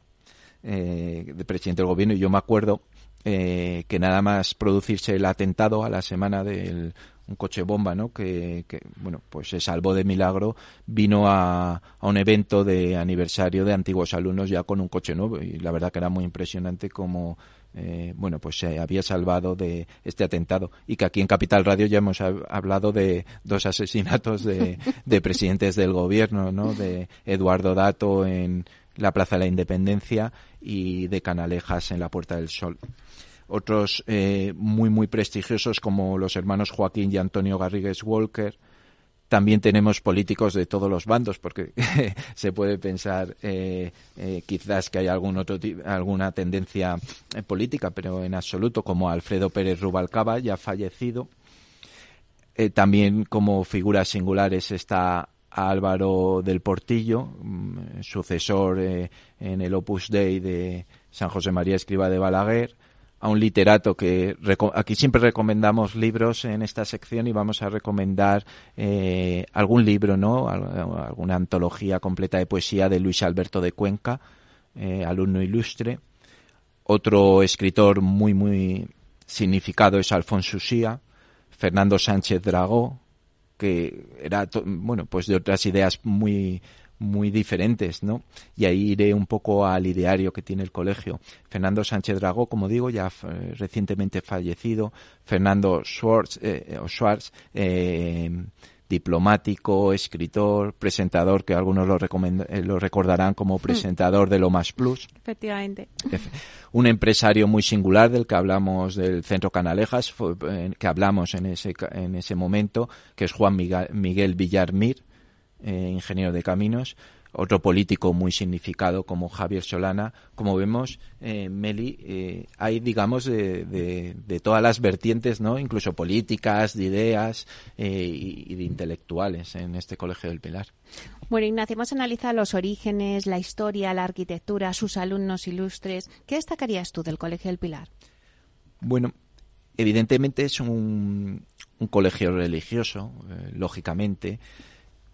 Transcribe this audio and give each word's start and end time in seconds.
eh, 0.62 1.32
de 1.34 1.45
presidente 1.45 1.82
del 1.82 1.88
gobierno. 1.88 2.14
Y 2.14 2.18
yo 2.18 2.30
me 2.30 2.38
acuerdo 2.38 2.82
eh, 3.24 3.84
que 3.86 3.99
nada 3.99 4.22
más 4.22 4.55
producirse 4.55 5.14
el 5.14 5.24
atentado 5.24 5.84
a 5.84 5.91
la 5.91 6.03
semana 6.03 6.43
del 6.43 6.95
un 7.30 7.36
coche 7.36 7.62
bomba, 7.62 7.95
¿no? 7.95 8.12
Que, 8.12 8.64
bueno, 8.97 9.22
pues 9.30 9.49
se 9.49 9.61
salvó 9.61 9.95
de 9.95 10.03
milagro, 10.03 10.57
vino 10.86 11.28
a, 11.28 11.74
a, 11.74 12.09
un 12.09 12.16
evento 12.16 12.64
de 12.64 12.97
aniversario 12.97 13.64
de 13.64 13.72
antiguos 13.72 14.14
alumnos 14.14 14.51
ya 14.51 14.64
con 14.64 14.80
un 14.80 14.88
coche 14.88 15.14
nuevo 15.14 15.41
y 15.41 15.61
la 15.61 15.70
verdad 15.70 15.93
que 15.93 16.01
era 16.01 16.09
muy 16.09 16.24
impresionante 16.24 16.91
como 16.91 17.38
eh, 17.75 18.12
bueno, 18.16 18.39
pues 18.39 18.59
se 18.59 18.79
había 18.79 19.03
salvado 19.03 19.55
de 19.55 19.87
este 20.05 20.25
atentado 20.25 20.71
y 20.87 20.97
que 20.97 21.05
aquí 21.05 21.21
en 21.21 21.27
Capital 21.27 21.64
Radio 21.64 21.87
ya 21.87 21.99
hemos 21.99 22.21
hablado 22.21 22.93
de 22.93 23.27
dos 23.45 23.66
asesinatos 23.66 24.45
de, 24.45 24.79
de 25.05 25.21
presidentes 25.21 25.77
del 25.77 25.93
gobierno, 25.93 26.53
¿no? 26.53 26.75
De 26.75 27.09
Eduardo 27.25 27.75
Dato 27.75 28.27
en 28.27 28.64
la 28.97 29.12
Plaza 29.12 29.37
de 29.37 29.41
la 29.41 29.47
Independencia 29.47 30.33
y 30.61 31.07
de 31.07 31.23
Canalejas 31.23 31.91
en 31.93 32.01
la 32.01 32.11
Puerta 32.11 32.37
del 32.37 32.49
Sol 32.49 32.79
otros 33.51 34.05
eh, 34.07 34.55
muy 34.57 34.91
muy 34.91 35.09
prestigiosos 35.09 35.81
como 35.81 36.16
los 36.18 36.37
hermanos 36.37 36.71
Joaquín 36.71 37.12
y 37.12 37.16
Antonio 37.16 37.59
Garrigues 37.59 38.03
Walker. 38.03 38.57
También 39.31 39.61
tenemos 39.61 40.01
políticos 40.01 40.55
de 40.55 40.66
todos 40.66 40.91
los 40.91 41.07
bandos, 41.07 41.39
porque 41.39 41.72
se 42.35 42.53
puede 42.53 42.78
pensar 42.78 43.37
eh, 43.43 43.93
eh, 44.16 44.43
quizás 44.45 44.91
que 44.91 44.99
hay 44.99 45.07
algún 45.07 45.37
otro 45.39 45.57
alguna 45.85 46.33
tendencia 46.33 46.97
política, 47.47 47.93
pero 47.93 48.24
en 48.24 48.35
absoluto, 48.35 48.83
como 48.83 49.09
Alfredo 49.09 49.49
Pérez 49.49 49.78
Rubalcaba, 49.81 50.41
ya 50.41 50.57
fallecido. 50.57 51.28
también 52.74 53.24
como 53.24 53.62
figuras 53.62 54.09
singulares 54.09 54.72
está 54.72 55.28
Álvaro 55.49 56.43
del 56.43 56.61
Portillo, 56.61 57.22
mm, 57.22 58.03
sucesor 58.03 58.81
en 58.81 59.61
el 59.61 59.74
Opus 59.74 60.09
Dei 60.11 60.41
de 60.41 60.87
San 61.12 61.28
José 61.28 61.53
María 61.53 61.76
Escriba 61.76 62.11
de 62.11 62.18
Balaguer, 62.18 62.74
a 63.21 63.29
un 63.29 63.39
literato 63.39 63.95
que 63.95 64.35
aquí 64.75 64.95
siempre 64.95 65.21
recomendamos 65.21 65.95
libros 65.95 66.47
en 66.47 66.62
esta 66.62 66.87
sección 66.87 67.27
y 67.27 67.33
vamos 67.33 67.61
a 67.61 67.68
recomendar 67.68 68.47
eh, 68.77 69.45
algún 69.53 69.85
libro, 69.85 70.16
¿no? 70.16 70.49
Alguna 70.49 71.37
antología 71.37 72.01
completa 72.01 72.39
de 72.39 72.47
poesía 72.47 72.89
de 72.89 72.99
Luis 72.99 73.23
Alberto 73.23 73.61
de 73.61 73.73
Cuenca, 73.73 74.21
eh, 74.75 75.05
alumno 75.05 75.43
ilustre. 75.43 76.01
Otro 76.85 77.43
escritor 77.43 78.01
muy, 78.01 78.33
muy 78.33 78.89
significado 79.27 79.99
es 79.99 80.12
Alfonso 80.12 80.57
Usía, 80.57 80.99
Fernando 81.51 81.99
Sánchez 81.99 82.41
Dragó, 82.41 83.01
que 83.59 84.07
era, 84.23 84.49
bueno, 84.64 85.05
pues 85.05 85.27
de 85.27 85.37
otras 85.37 85.66
ideas 85.66 86.01
muy, 86.05 86.62
muy 87.01 87.30
diferentes, 87.30 88.03
¿no? 88.03 88.22
Y 88.57 88.66
ahí 88.66 88.92
iré 88.92 89.12
un 89.14 89.26
poco 89.26 89.66
al 89.66 89.86
ideario 89.86 90.32
que 90.32 90.42
tiene 90.42 90.62
el 90.62 90.70
colegio. 90.70 91.18
Fernando 91.48 91.82
Sánchez 91.82 92.20
Dragó, 92.20 92.46
como 92.46 92.68
digo, 92.68 92.90
ya 92.90 93.09
eh, 93.09 93.55
recientemente 93.57 94.20
fallecido. 94.20 94.92
Fernando 95.24 95.82
Schwartz, 95.82 96.38
eh, 96.42 96.78
Schwartz 96.86 97.32
eh, 97.55 98.30
diplomático, 98.86 99.94
escritor, 99.94 100.74
presentador, 100.74 101.44
que 101.44 101.55
algunos 101.55 101.88
lo, 101.88 101.96
lo 101.96 102.78
recordarán 102.78 103.32
como 103.32 103.57
hmm. 103.57 103.62
presentador 103.62 104.28
de 104.28 104.38
Lo 104.38 104.51
Más 104.51 104.72
Plus. 104.72 105.09
Efectivamente. 105.16 105.88
Un 106.72 106.86
empresario 106.86 107.48
muy 107.48 107.62
singular 107.62 108.11
del 108.11 108.26
que 108.26 108.34
hablamos 108.34 108.94
del 108.94 109.24
Centro 109.24 109.51
Canalejas, 109.51 110.14
que 110.78 110.86
hablamos 110.86 111.34
en 111.34 111.46
ese, 111.46 111.72
en 111.92 112.14
ese 112.14 112.34
momento, 112.34 112.90
que 113.14 113.24
es 113.24 113.32
Juan 113.32 113.57
Miguel, 113.57 113.88
Miguel 113.92 114.34
Villarmir, 114.34 115.03
eh, 115.62 115.90
ingeniero 115.92 116.32
de 116.32 116.42
caminos, 116.42 116.96
otro 117.32 117.61
político 117.62 118.12
muy 118.12 118.32
significado 118.32 119.04
como 119.04 119.28
Javier 119.28 119.62
Solana. 119.62 120.12
Como 120.34 120.56
vemos, 120.56 120.98
eh, 121.20 121.48
Meli, 121.48 121.98
eh, 122.02 122.46
hay, 122.58 122.80
digamos, 122.80 123.24
de, 123.24 123.64
de, 123.64 124.40
todas 124.40 124.62
las 124.62 124.80
vertientes, 124.80 125.40
¿no? 125.40 125.58
Incluso 125.58 125.92
políticas, 125.92 126.76
de 126.76 126.84
ideas 126.84 127.46
y, 127.76 128.54
de 128.54 128.64
intelectuales 128.64 129.54
en 129.54 129.76
este 129.76 129.96
Colegio 129.96 130.30
del 130.30 130.40
Pilar. 130.40 130.68
Bueno, 131.28 131.46
Ignacio, 131.46 131.74
hemos 131.74 131.92
analizado 131.92 132.34
los 132.34 132.54
orígenes, 132.54 133.26
la 133.26 133.38
historia, 133.38 133.94
la 133.94 134.04
arquitectura, 134.04 134.72
sus 134.72 134.96
alumnos 134.96 135.46
ilustres. 135.46 136.11
¿Qué 136.26 136.34
destacarías 136.34 136.90
tú 136.90 137.02
del 137.04 137.18
Colegio 137.18 137.50
del 137.50 137.58
Pilar? 137.58 137.88
Bueno, 138.80 139.12
evidentemente 139.76 140.44
es 140.44 140.58
un, 140.58 141.46
un 141.78 141.86
colegio 141.86 142.32
religioso, 142.32 143.12
lógicamente, 143.52 144.40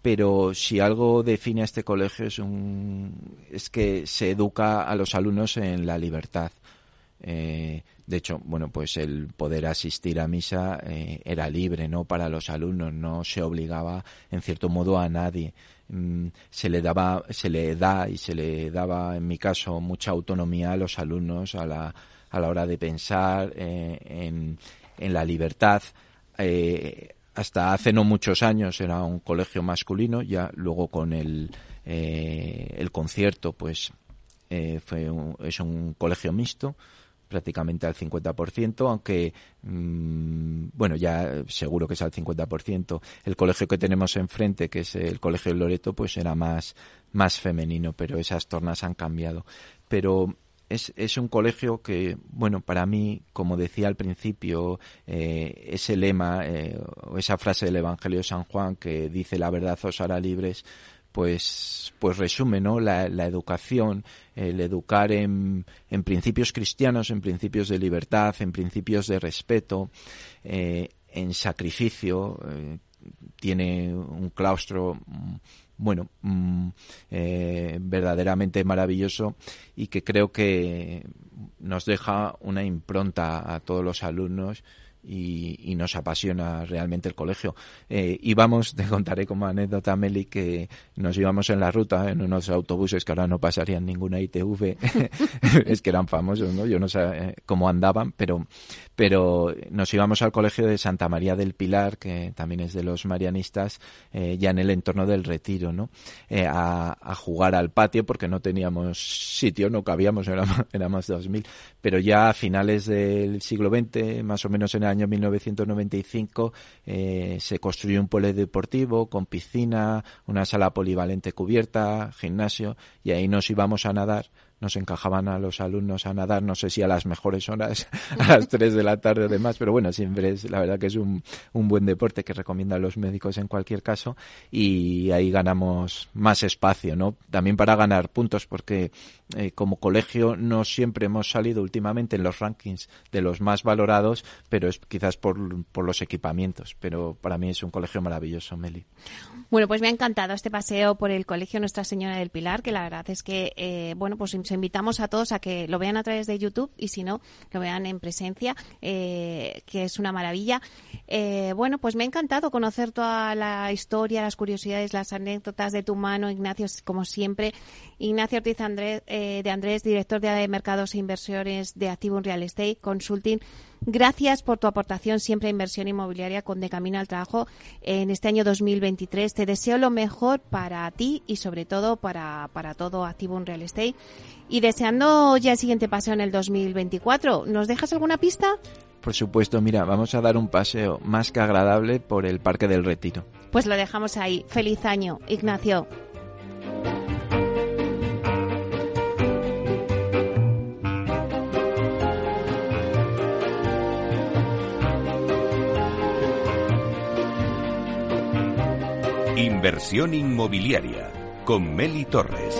pero 0.01 0.53
si 0.53 0.79
algo 0.79 1.23
define 1.23 1.61
a 1.61 1.65
este 1.65 1.83
colegio 1.83 2.27
es, 2.27 2.39
un, 2.39 3.13
es 3.51 3.69
que 3.69 4.05
se 4.07 4.31
educa 4.31 4.83
a 4.83 4.95
los 4.95 5.15
alumnos 5.15 5.57
en 5.57 5.85
la 5.85 5.97
libertad. 5.97 6.51
Eh, 7.21 7.83
de 8.05 8.17
hecho, 8.17 8.39
bueno, 8.45 8.69
pues 8.69 8.95
el 8.97 9.27
poder 9.35 9.65
asistir 9.65 10.19
a 10.19 10.27
misa 10.27 10.79
eh, 10.83 11.19
era 11.25 11.49
libre, 11.49 11.87
¿no? 11.87 12.05
Para 12.05 12.29
los 12.29 12.49
alumnos, 12.49 12.93
no 12.93 13.23
se 13.23 13.41
obligaba, 13.41 14.03
en 14.31 14.41
cierto 14.41 14.69
modo, 14.69 14.97
a 14.97 15.09
nadie. 15.09 15.53
Mm, 15.89 16.27
se 16.49 16.69
le 16.69 16.81
daba, 16.81 17.25
se 17.29 17.49
le 17.49 17.75
da 17.75 18.07
y 18.07 18.17
se 18.17 18.35
le 18.35 18.71
daba, 18.71 19.17
en 19.17 19.27
mi 19.27 19.37
caso, 19.37 19.81
mucha 19.81 20.11
autonomía 20.11 20.71
a 20.71 20.77
los 20.77 20.99
alumnos 20.99 21.55
a 21.55 21.65
la, 21.65 21.93
a 22.29 22.39
la 22.39 22.47
hora 22.47 22.65
de 22.65 22.77
pensar 22.77 23.51
eh, 23.55 23.99
en, 24.05 24.57
en 24.97 25.13
la 25.13 25.25
libertad 25.25 25.81
hasta 27.37 27.71
hace 27.71 27.93
no 27.93 28.03
muchos 28.03 28.41
años 28.41 28.81
era 28.81 29.03
un 29.03 29.19
colegio 29.19 29.61
masculino, 29.61 30.23
ya 30.23 30.49
luego 30.55 30.87
con 30.87 31.13
el, 31.13 31.51
eh, 31.85 32.73
el 32.75 32.91
concierto, 32.91 33.53
pues 33.53 33.93
eh, 34.49 34.79
fue 34.83 35.07
es 35.43 35.59
un 35.59 35.93
colegio 35.93 36.33
mixto, 36.33 36.75
prácticamente 37.27 37.85
al 37.85 37.93
50%, 37.93 38.89
aunque, 38.89 39.35
mm, 39.61 40.69
bueno, 40.73 40.95
ya 40.95 41.43
seguro 41.47 41.87
que 41.87 41.93
es 41.93 42.01
al 42.01 42.11
50%. 42.11 43.01
El 43.23 43.35
colegio 43.35 43.67
que 43.67 43.77
tenemos 43.77 44.15
enfrente, 44.15 44.67
que 44.67 44.79
es 44.79 44.95
el 44.95 45.19
colegio 45.19 45.53
de 45.53 45.59
Loreto, 45.59 45.93
pues 45.93 46.17
era 46.17 46.33
más, 46.33 46.75
más 47.11 47.39
femenino, 47.39 47.93
pero 47.93 48.17
esas 48.17 48.47
tornas 48.47 48.83
han 48.83 48.95
cambiado. 48.95 49.45
Pero 49.87 50.35
es, 50.69 50.93
es, 50.95 51.17
un 51.17 51.27
colegio 51.27 51.81
que, 51.81 52.17
bueno, 52.29 52.61
para 52.61 52.85
mí, 52.85 53.21
como 53.33 53.57
decía 53.57 53.87
al 53.87 53.95
principio, 53.95 54.79
eh, 55.05 55.65
ese 55.67 55.95
lema 55.95 56.45
eh, 56.45 56.77
o 57.03 57.17
esa 57.17 57.37
frase 57.37 57.65
del 57.65 57.77
Evangelio 57.77 58.19
de 58.19 58.23
San 58.23 58.43
Juan 58.43 58.75
que 58.75 59.09
dice 59.09 59.39
la 59.39 59.49
verdad 59.49 59.79
os 59.81 60.01
hará 60.01 60.19
libres, 60.19 60.65
pues, 61.11 61.93
pues 61.99 62.17
resume 62.17 62.59
¿no? 62.59 62.79
la, 62.79 63.05
educación, 63.05 64.03
el 64.35 64.59
educar 64.59 65.11
en, 65.11 65.65
en, 65.89 66.03
principios 66.03 66.51
cristianos, 66.51 67.09
en 67.09 67.21
principios 67.21 67.69
de 67.69 67.79
libertad, 67.79 68.35
en 68.39 68.51
principios 68.51 69.07
de 69.07 69.19
respeto, 69.19 69.89
eh, 70.43 70.89
en 71.07 71.33
sacrificio. 71.33 72.39
tiene 73.39 73.95
un 73.95 74.29
claustro 74.29 74.99
bueno, 75.77 76.09
mm, 76.21 76.69
eh, 77.11 77.77
verdaderamente 77.81 78.63
maravilloso 78.63 79.35
y 79.75 79.87
que 79.87 80.03
creo 80.03 80.31
que 80.31 81.05
nos 81.59 81.85
deja 81.85 82.35
una 82.41 82.63
impronta 82.63 83.53
a 83.53 83.59
todos 83.59 83.83
los 83.83 84.03
alumnos 84.03 84.63
y, 85.07 85.75
nos 85.77 85.95
apasiona 85.95 86.65
realmente 86.65 87.07
el 87.07 87.15
colegio. 87.15 87.55
Eh, 87.87 88.17
íbamos, 88.21 88.73
te 88.75 88.83
contaré 88.85 89.25
como 89.25 89.45
anécdota, 89.45 89.95
Meli, 89.95 90.25
que 90.25 90.69
nos 90.95 91.17
íbamos 91.17 91.49
en 91.49 91.59
la 91.59 91.71
ruta 91.71 92.09
en 92.09 92.21
unos 92.21 92.49
autobuses 92.49 93.05
que 93.05 93.11
ahora 93.11 93.27
no 93.27 93.39
pasarían 93.39 93.85
ninguna 93.85 94.19
ITV, 94.19 94.77
es 95.65 95.81
que 95.81 95.89
eran 95.89 96.07
famosos, 96.07 96.53
¿no? 96.53 96.65
Yo 96.65 96.79
no 96.79 96.89
sé 96.89 96.99
eh, 97.03 97.35
cómo 97.45 97.69
andaban, 97.69 98.11
pero 98.11 98.47
pero 98.97 99.53
nos 99.69 99.93
íbamos 99.93 100.23
al 100.23 100.31
colegio 100.31 100.65
de 100.65 100.79
Santa 100.79 101.07
María 101.07 101.35
del 101.35 101.53
Pilar, 101.53 101.99
que 101.99 102.33
también 102.35 102.61
es 102.61 102.73
de 102.73 102.81
los 102.81 103.05
marianistas, 103.05 103.79
eh, 104.11 104.37
ya 104.39 104.49
en 104.49 104.57
el 104.57 104.71
entorno 104.71 105.05
del 105.05 105.23
retiro, 105.23 105.71
¿no? 105.71 105.91
Eh, 106.29 106.47
a, 106.47 106.97
a, 106.99 107.13
jugar 107.13 107.53
al 107.53 107.69
patio 107.69 108.07
porque 108.07 108.27
no 108.27 108.39
teníamos 108.39 108.97
sitio, 109.37 109.69
no 109.69 109.83
cabíamos, 109.83 110.27
éramos, 110.27 110.57
éramos 110.73 111.05
2000, 111.05 111.45
pero 111.79 111.99
ya 111.99 112.29
a 112.29 112.33
finales 112.33 112.87
del 112.87 113.39
siglo 113.43 113.69
XX, 113.69 114.23
más 114.23 114.43
o 114.45 114.49
menos 114.49 114.73
en 114.73 114.81
el 114.81 114.89
año 114.89 114.96
1995, 115.05 116.53
eh, 116.85 117.37
se 117.39 117.59
construyó 117.59 118.01
un 118.01 118.07
polideportivo 118.07 119.07
con 119.09 119.27
piscina, 119.27 120.03
una 120.25 120.45
sala 120.45 120.73
polivalente 120.73 121.33
cubierta, 121.33 122.11
gimnasio, 122.13 122.77
y 123.03 123.11
ahí 123.11 123.27
nos 123.27 123.49
íbamos 123.49 123.85
a 123.85 123.93
nadar 123.93 124.31
nos 124.59 124.75
encajaban 124.75 125.27
a 125.27 125.37
los 125.37 125.61
alumnos 125.61 126.05
a 126.05 126.13
nadar, 126.13 126.41
no 126.41 126.55
sé 126.55 126.69
si 126.69 126.81
a 126.81 126.87
las 126.87 127.05
mejores 127.05 127.47
horas, 127.49 127.87
a 128.19 128.37
las 128.37 128.47
3 128.47 128.73
de 128.73 128.83
la 128.83 128.97
tarde 128.97 129.25
o 129.25 129.27
demás, 129.27 129.57
pero 129.57 129.71
bueno, 129.71 129.91
siempre 129.91 130.29
es, 130.29 130.49
la 130.49 130.59
verdad 130.59 130.79
que 130.79 130.87
es 130.87 130.95
un, 130.95 131.23
un 131.53 131.67
buen 131.67 131.85
deporte 131.85 132.23
que 132.23 132.33
recomiendan 132.33 132.81
los 132.81 132.97
médicos 132.97 133.37
en 133.37 133.47
cualquier 133.47 133.83
caso 133.83 134.15
y 134.49 135.11
ahí 135.11 135.31
ganamos 135.31 136.09
más 136.13 136.43
espacio, 136.43 136.95
¿no? 136.95 137.15
También 137.29 137.55
para 137.55 137.75
ganar 137.75 138.09
puntos 138.09 138.47
porque 138.47 138.91
eh, 139.35 139.51
como 139.51 139.75
colegio 139.75 140.37
no 140.37 140.63
siempre 140.63 141.07
hemos 141.07 141.29
salido 141.29 141.61
últimamente 141.61 142.15
en 142.15 142.23
los 142.23 142.39
rankings 142.39 142.89
de 143.11 143.21
los 143.21 143.41
más 143.41 143.63
valorados, 143.63 144.23
pero 144.47 144.69
es 144.69 144.79
quizás 144.79 145.17
por, 145.17 145.65
por 145.65 145.83
los 145.83 146.01
equipamientos, 146.01 146.77
pero 146.79 147.17
para 147.19 147.37
mí 147.37 147.49
es 147.49 147.61
un 147.61 147.69
colegio 147.69 148.01
maravilloso, 148.01 148.55
Meli. 148.55 148.85
Bueno, 149.49 149.67
pues 149.67 149.81
me 149.81 149.87
ha 149.87 149.91
encantado 149.91 150.33
este 150.33 150.49
paseo 150.49 150.95
por 150.95 151.11
el 151.11 151.25
Colegio 151.25 151.59
Nuestra 151.59 151.83
Señora 151.83 152.17
del 152.17 152.29
Pilar, 152.29 152.61
que 152.61 152.71
la 152.71 152.83
verdad 152.83 153.09
es 153.09 153.21
que, 153.21 153.53
eh, 153.57 153.95
bueno, 153.97 154.17
pues 154.17 154.33
os 154.33 154.51
invitamos 154.51 155.01
a 155.01 155.09
todos 155.09 155.33
a 155.33 155.39
que 155.39 155.67
lo 155.67 155.77
vean 155.77 155.97
a 155.97 156.03
través 156.03 156.25
de 156.27 156.39
YouTube 156.39 156.71
y 156.77 156.87
si 156.87 157.03
no, 157.03 157.19
lo 157.51 157.59
vean 157.59 157.85
en 157.85 157.99
presencia, 157.99 158.55
eh, 158.81 159.61
que 159.65 159.83
es 159.83 159.99
una 159.99 160.11
maravilla. 160.13 160.61
Bueno, 161.55 161.79
pues 161.79 161.95
me 161.95 162.03
ha 162.03 162.07
encantado 162.07 162.51
conocer 162.51 162.91
toda 162.91 163.35
la 163.35 163.71
historia, 163.71 164.21
las 164.21 164.35
curiosidades, 164.35 164.93
las 164.93 165.11
anécdotas 165.13 165.71
de 165.71 165.83
tu 165.83 165.95
mano, 165.95 166.29
Ignacio, 166.29 166.65
como 166.83 167.05
siempre. 167.05 167.53
Ignacio 167.99 168.37
Ortiz 168.37 168.61
Andrés, 168.61 169.01
eh, 169.07 169.41
de 169.43 169.49
Andrés, 169.49 169.83
director 169.83 170.21
de 170.21 170.47
Mercados 170.47 170.93
e 170.93 170.99
Inversiones 170.99 171.73
de 171.75 171.89
Activo 171.89 172.19
Real 172.21 172.43
Estate 172.43 172.77
Consulting. 172.79 173.39
Gracias 173.81 174.43
por 174.43 174.57
tu 174.57 174.67
aportación 174.67 175.19
siempre 175.19 175.47
a 175.47 175.51
inversión 175.51 175.87
inmobiliaria 175.87 176.41
con 176.41 176.59
De 176.59 176.69
Camino 176.69 176.99
al 176.99 177.07
Trabajo 177.07 177.47
en 177.81 178.09
este 178.09 178.27
año 178.27 178.43
2023. 178.43 179.33
Te 179.33 179.45
deseo 179.45 179.77
lo 179.77 179.89
mejor 179.89 180.39
para 180.39 180.89
ti 180.91 181.23
y 181.27 181.37
sobre 181.37 181.65
todo 181.65 181.97
para, 181.97 182.49
para 182.53 182.73
todo 182.73 183.05
Activo 183.05 183.39
Real 183.39 183.61
Estate. 183.61 183.95
Y 184.49 184.61
deseando 184.61 185.37
ya 185.37 185.51
el 185.51 185.57
siguiente 185.57 185.87
paseo 185.87 186.13
en 186.13 186.21
el 186.21 186.31
2024. 186.31 187.45
¿Nos 187.45 187.67
dejas 187.67 187.93
alguna 187.93 188.17
pista? 188.17 188.57
Por 189.01 189.13
supuesto, 189.13 189.61
mira, 189.61 189.85
vamos 189.85 190.15
a 190.15 190.21
dar 190.21 190.37
un 190.37 190.49
paseo 190.49 190.99
más 191.03 191.31
que 191.31 191.39
agradable 191.39 191.99
por 191.99 192.25
el 192.25 192.39
Parque 192.39 192.67
del 192.67 192.83
Retiro. 192.83 193.25
Pues 193.51 193.65
lo 193.65 193.75
dejamos 193.75 194.17
ahí. 194.17 194.43
Feliz 194.49 194.83
año, 194.85 195.19
Ignacio. 195.27 195.87
Inversión 209.57 210.13
inmobiliaria 210.13 211.11
con 211.43 211.75
Meli 211.75 212.05
Torres. 212.05 212.55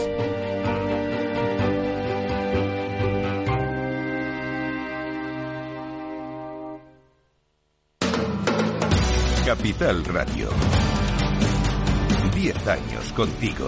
Capital 9.45 10.04
Radio. 10.06 10.50
Diez 12.34 12.68
años 12.68 13.14
contigo. 13.14 13.68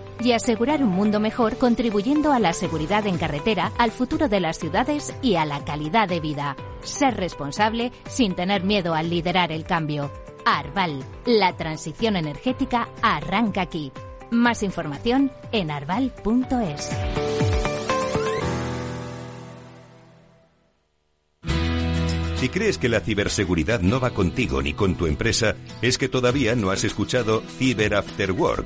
y 0.25 0.33
asegurar 0.33 0.83
un 0.83 0.89
mundo 0.89 1.19
mejor 1.19 1.57
contribuyendo 1.57 2.31
a 2.31 2.39
la 2.39 2.53
seguridad 2.53 3.07
en 3.07 3.17
carretera, 3.17 3.71
al 3.77 3.91
futuro 3.91 4.27
de 4.27 4.39
las 4.39 4.59
ciudades 4.59 5.13
y 5.21 5.35
a 5.35 5.45
la 5.45 5.63
calidad 5.63 6.07
de 6.07 6.19
vida. 6.19 6.55
Ser 6.83 7.15
responsable 7.15 7.91
sin 8.09 8.35
tener 8.35 8.63
miedo 8.63 8.93
al 8.93 9.09
liderar 9.09 9.51
el 9.51 9.63
cambio. 9.63 10.11
Arval, 10.45 11.03
la 11.25 11.55
transición 11.55 12.15
energética 12.15 12.89
arranca 13.01 13.61
aquí. 13.61 13.91
Más 14.31 14.63
información 14.63 15.31
en 15.51 15.71
arval.es. 15.71 16.89
Si 22.35 22.49
crees 22.49 22.79
que 22.79 22.89
la 22.89 23.01
ciberseguridad 23.01 23.81
no 23.81 23.99
va 23.99 24.11
contigo 24.11 24.63
ni 24.63 24.73
con 24.73 24.95
tu 24.95 25.05
empresa, 25.05 25.55
es 25.83 25.99
que 25.99 26.09
todavía 26.09 26.55
no 26.55 26.71
has 26.71 26.83
escuchado 26.83 27.43
Cyber 27.59 27.93
After 27.93 28.31
Work 28.31 28.65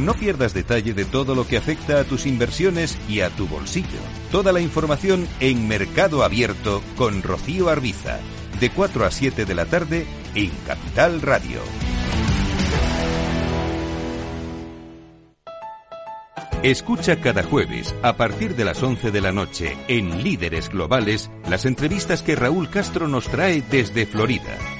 No 0.00 0.14
pierdas 0.14 0.54
detalle 0.54 0.94
de 0.94 1.04
todo 1.04 1.34
lo 1.34 1.46
que 1.46 1.58
afecta 1.58 2.00
a 2.00 2.04
tus 2.04 2.24
inversiones 2.24 2.96
y 3.06 3.20
a 3.20 3.28
tu 3.28 3.46
bolsillo. 3.46 3.98
Toda 4.32 4.50
la 4.50 4.60
información 4.60 5.28
en 5.40 5.68
Mercado 5.68 6.24
Abierto 6.24 6.82
con 6.96 7.22
Rocío 7.22 7.68
Arbiza, 7.68 8.18
de 8.60 8.70
4 8.70 9.04
a 9.04 9.10
7 9.10 9.44
de 9.44 9.54
la 9.54 9.66
tarde 9.66 10.06
en 10.34 10.50
Capital 10.66 11.20
Radio. 11.20 11.60
Escucha 16.62 17.20
cada 17.20 17.42
jueves, 17.42 17.94
a 18.02 18.16
partir 18.16 18.56
de 18.56 18.64
las 18.64 18.82
11 18.82 19.10
de 19.10 19.20
la 19.20 19.32
noche, 19.32 19.76
en 19.88 20.22
Líderes 20.22 20.70
Globales, 20.70 21.30
las 21.48 21.66
entrevistas 21.66 22.22
que 22.22 22.36
Raúl 22.36 22.70
Castro 22.70 23.06
nos 23.06 23.28
trae 23.28 23.62
desde 23.70 24.06
Florida 24.06 24.79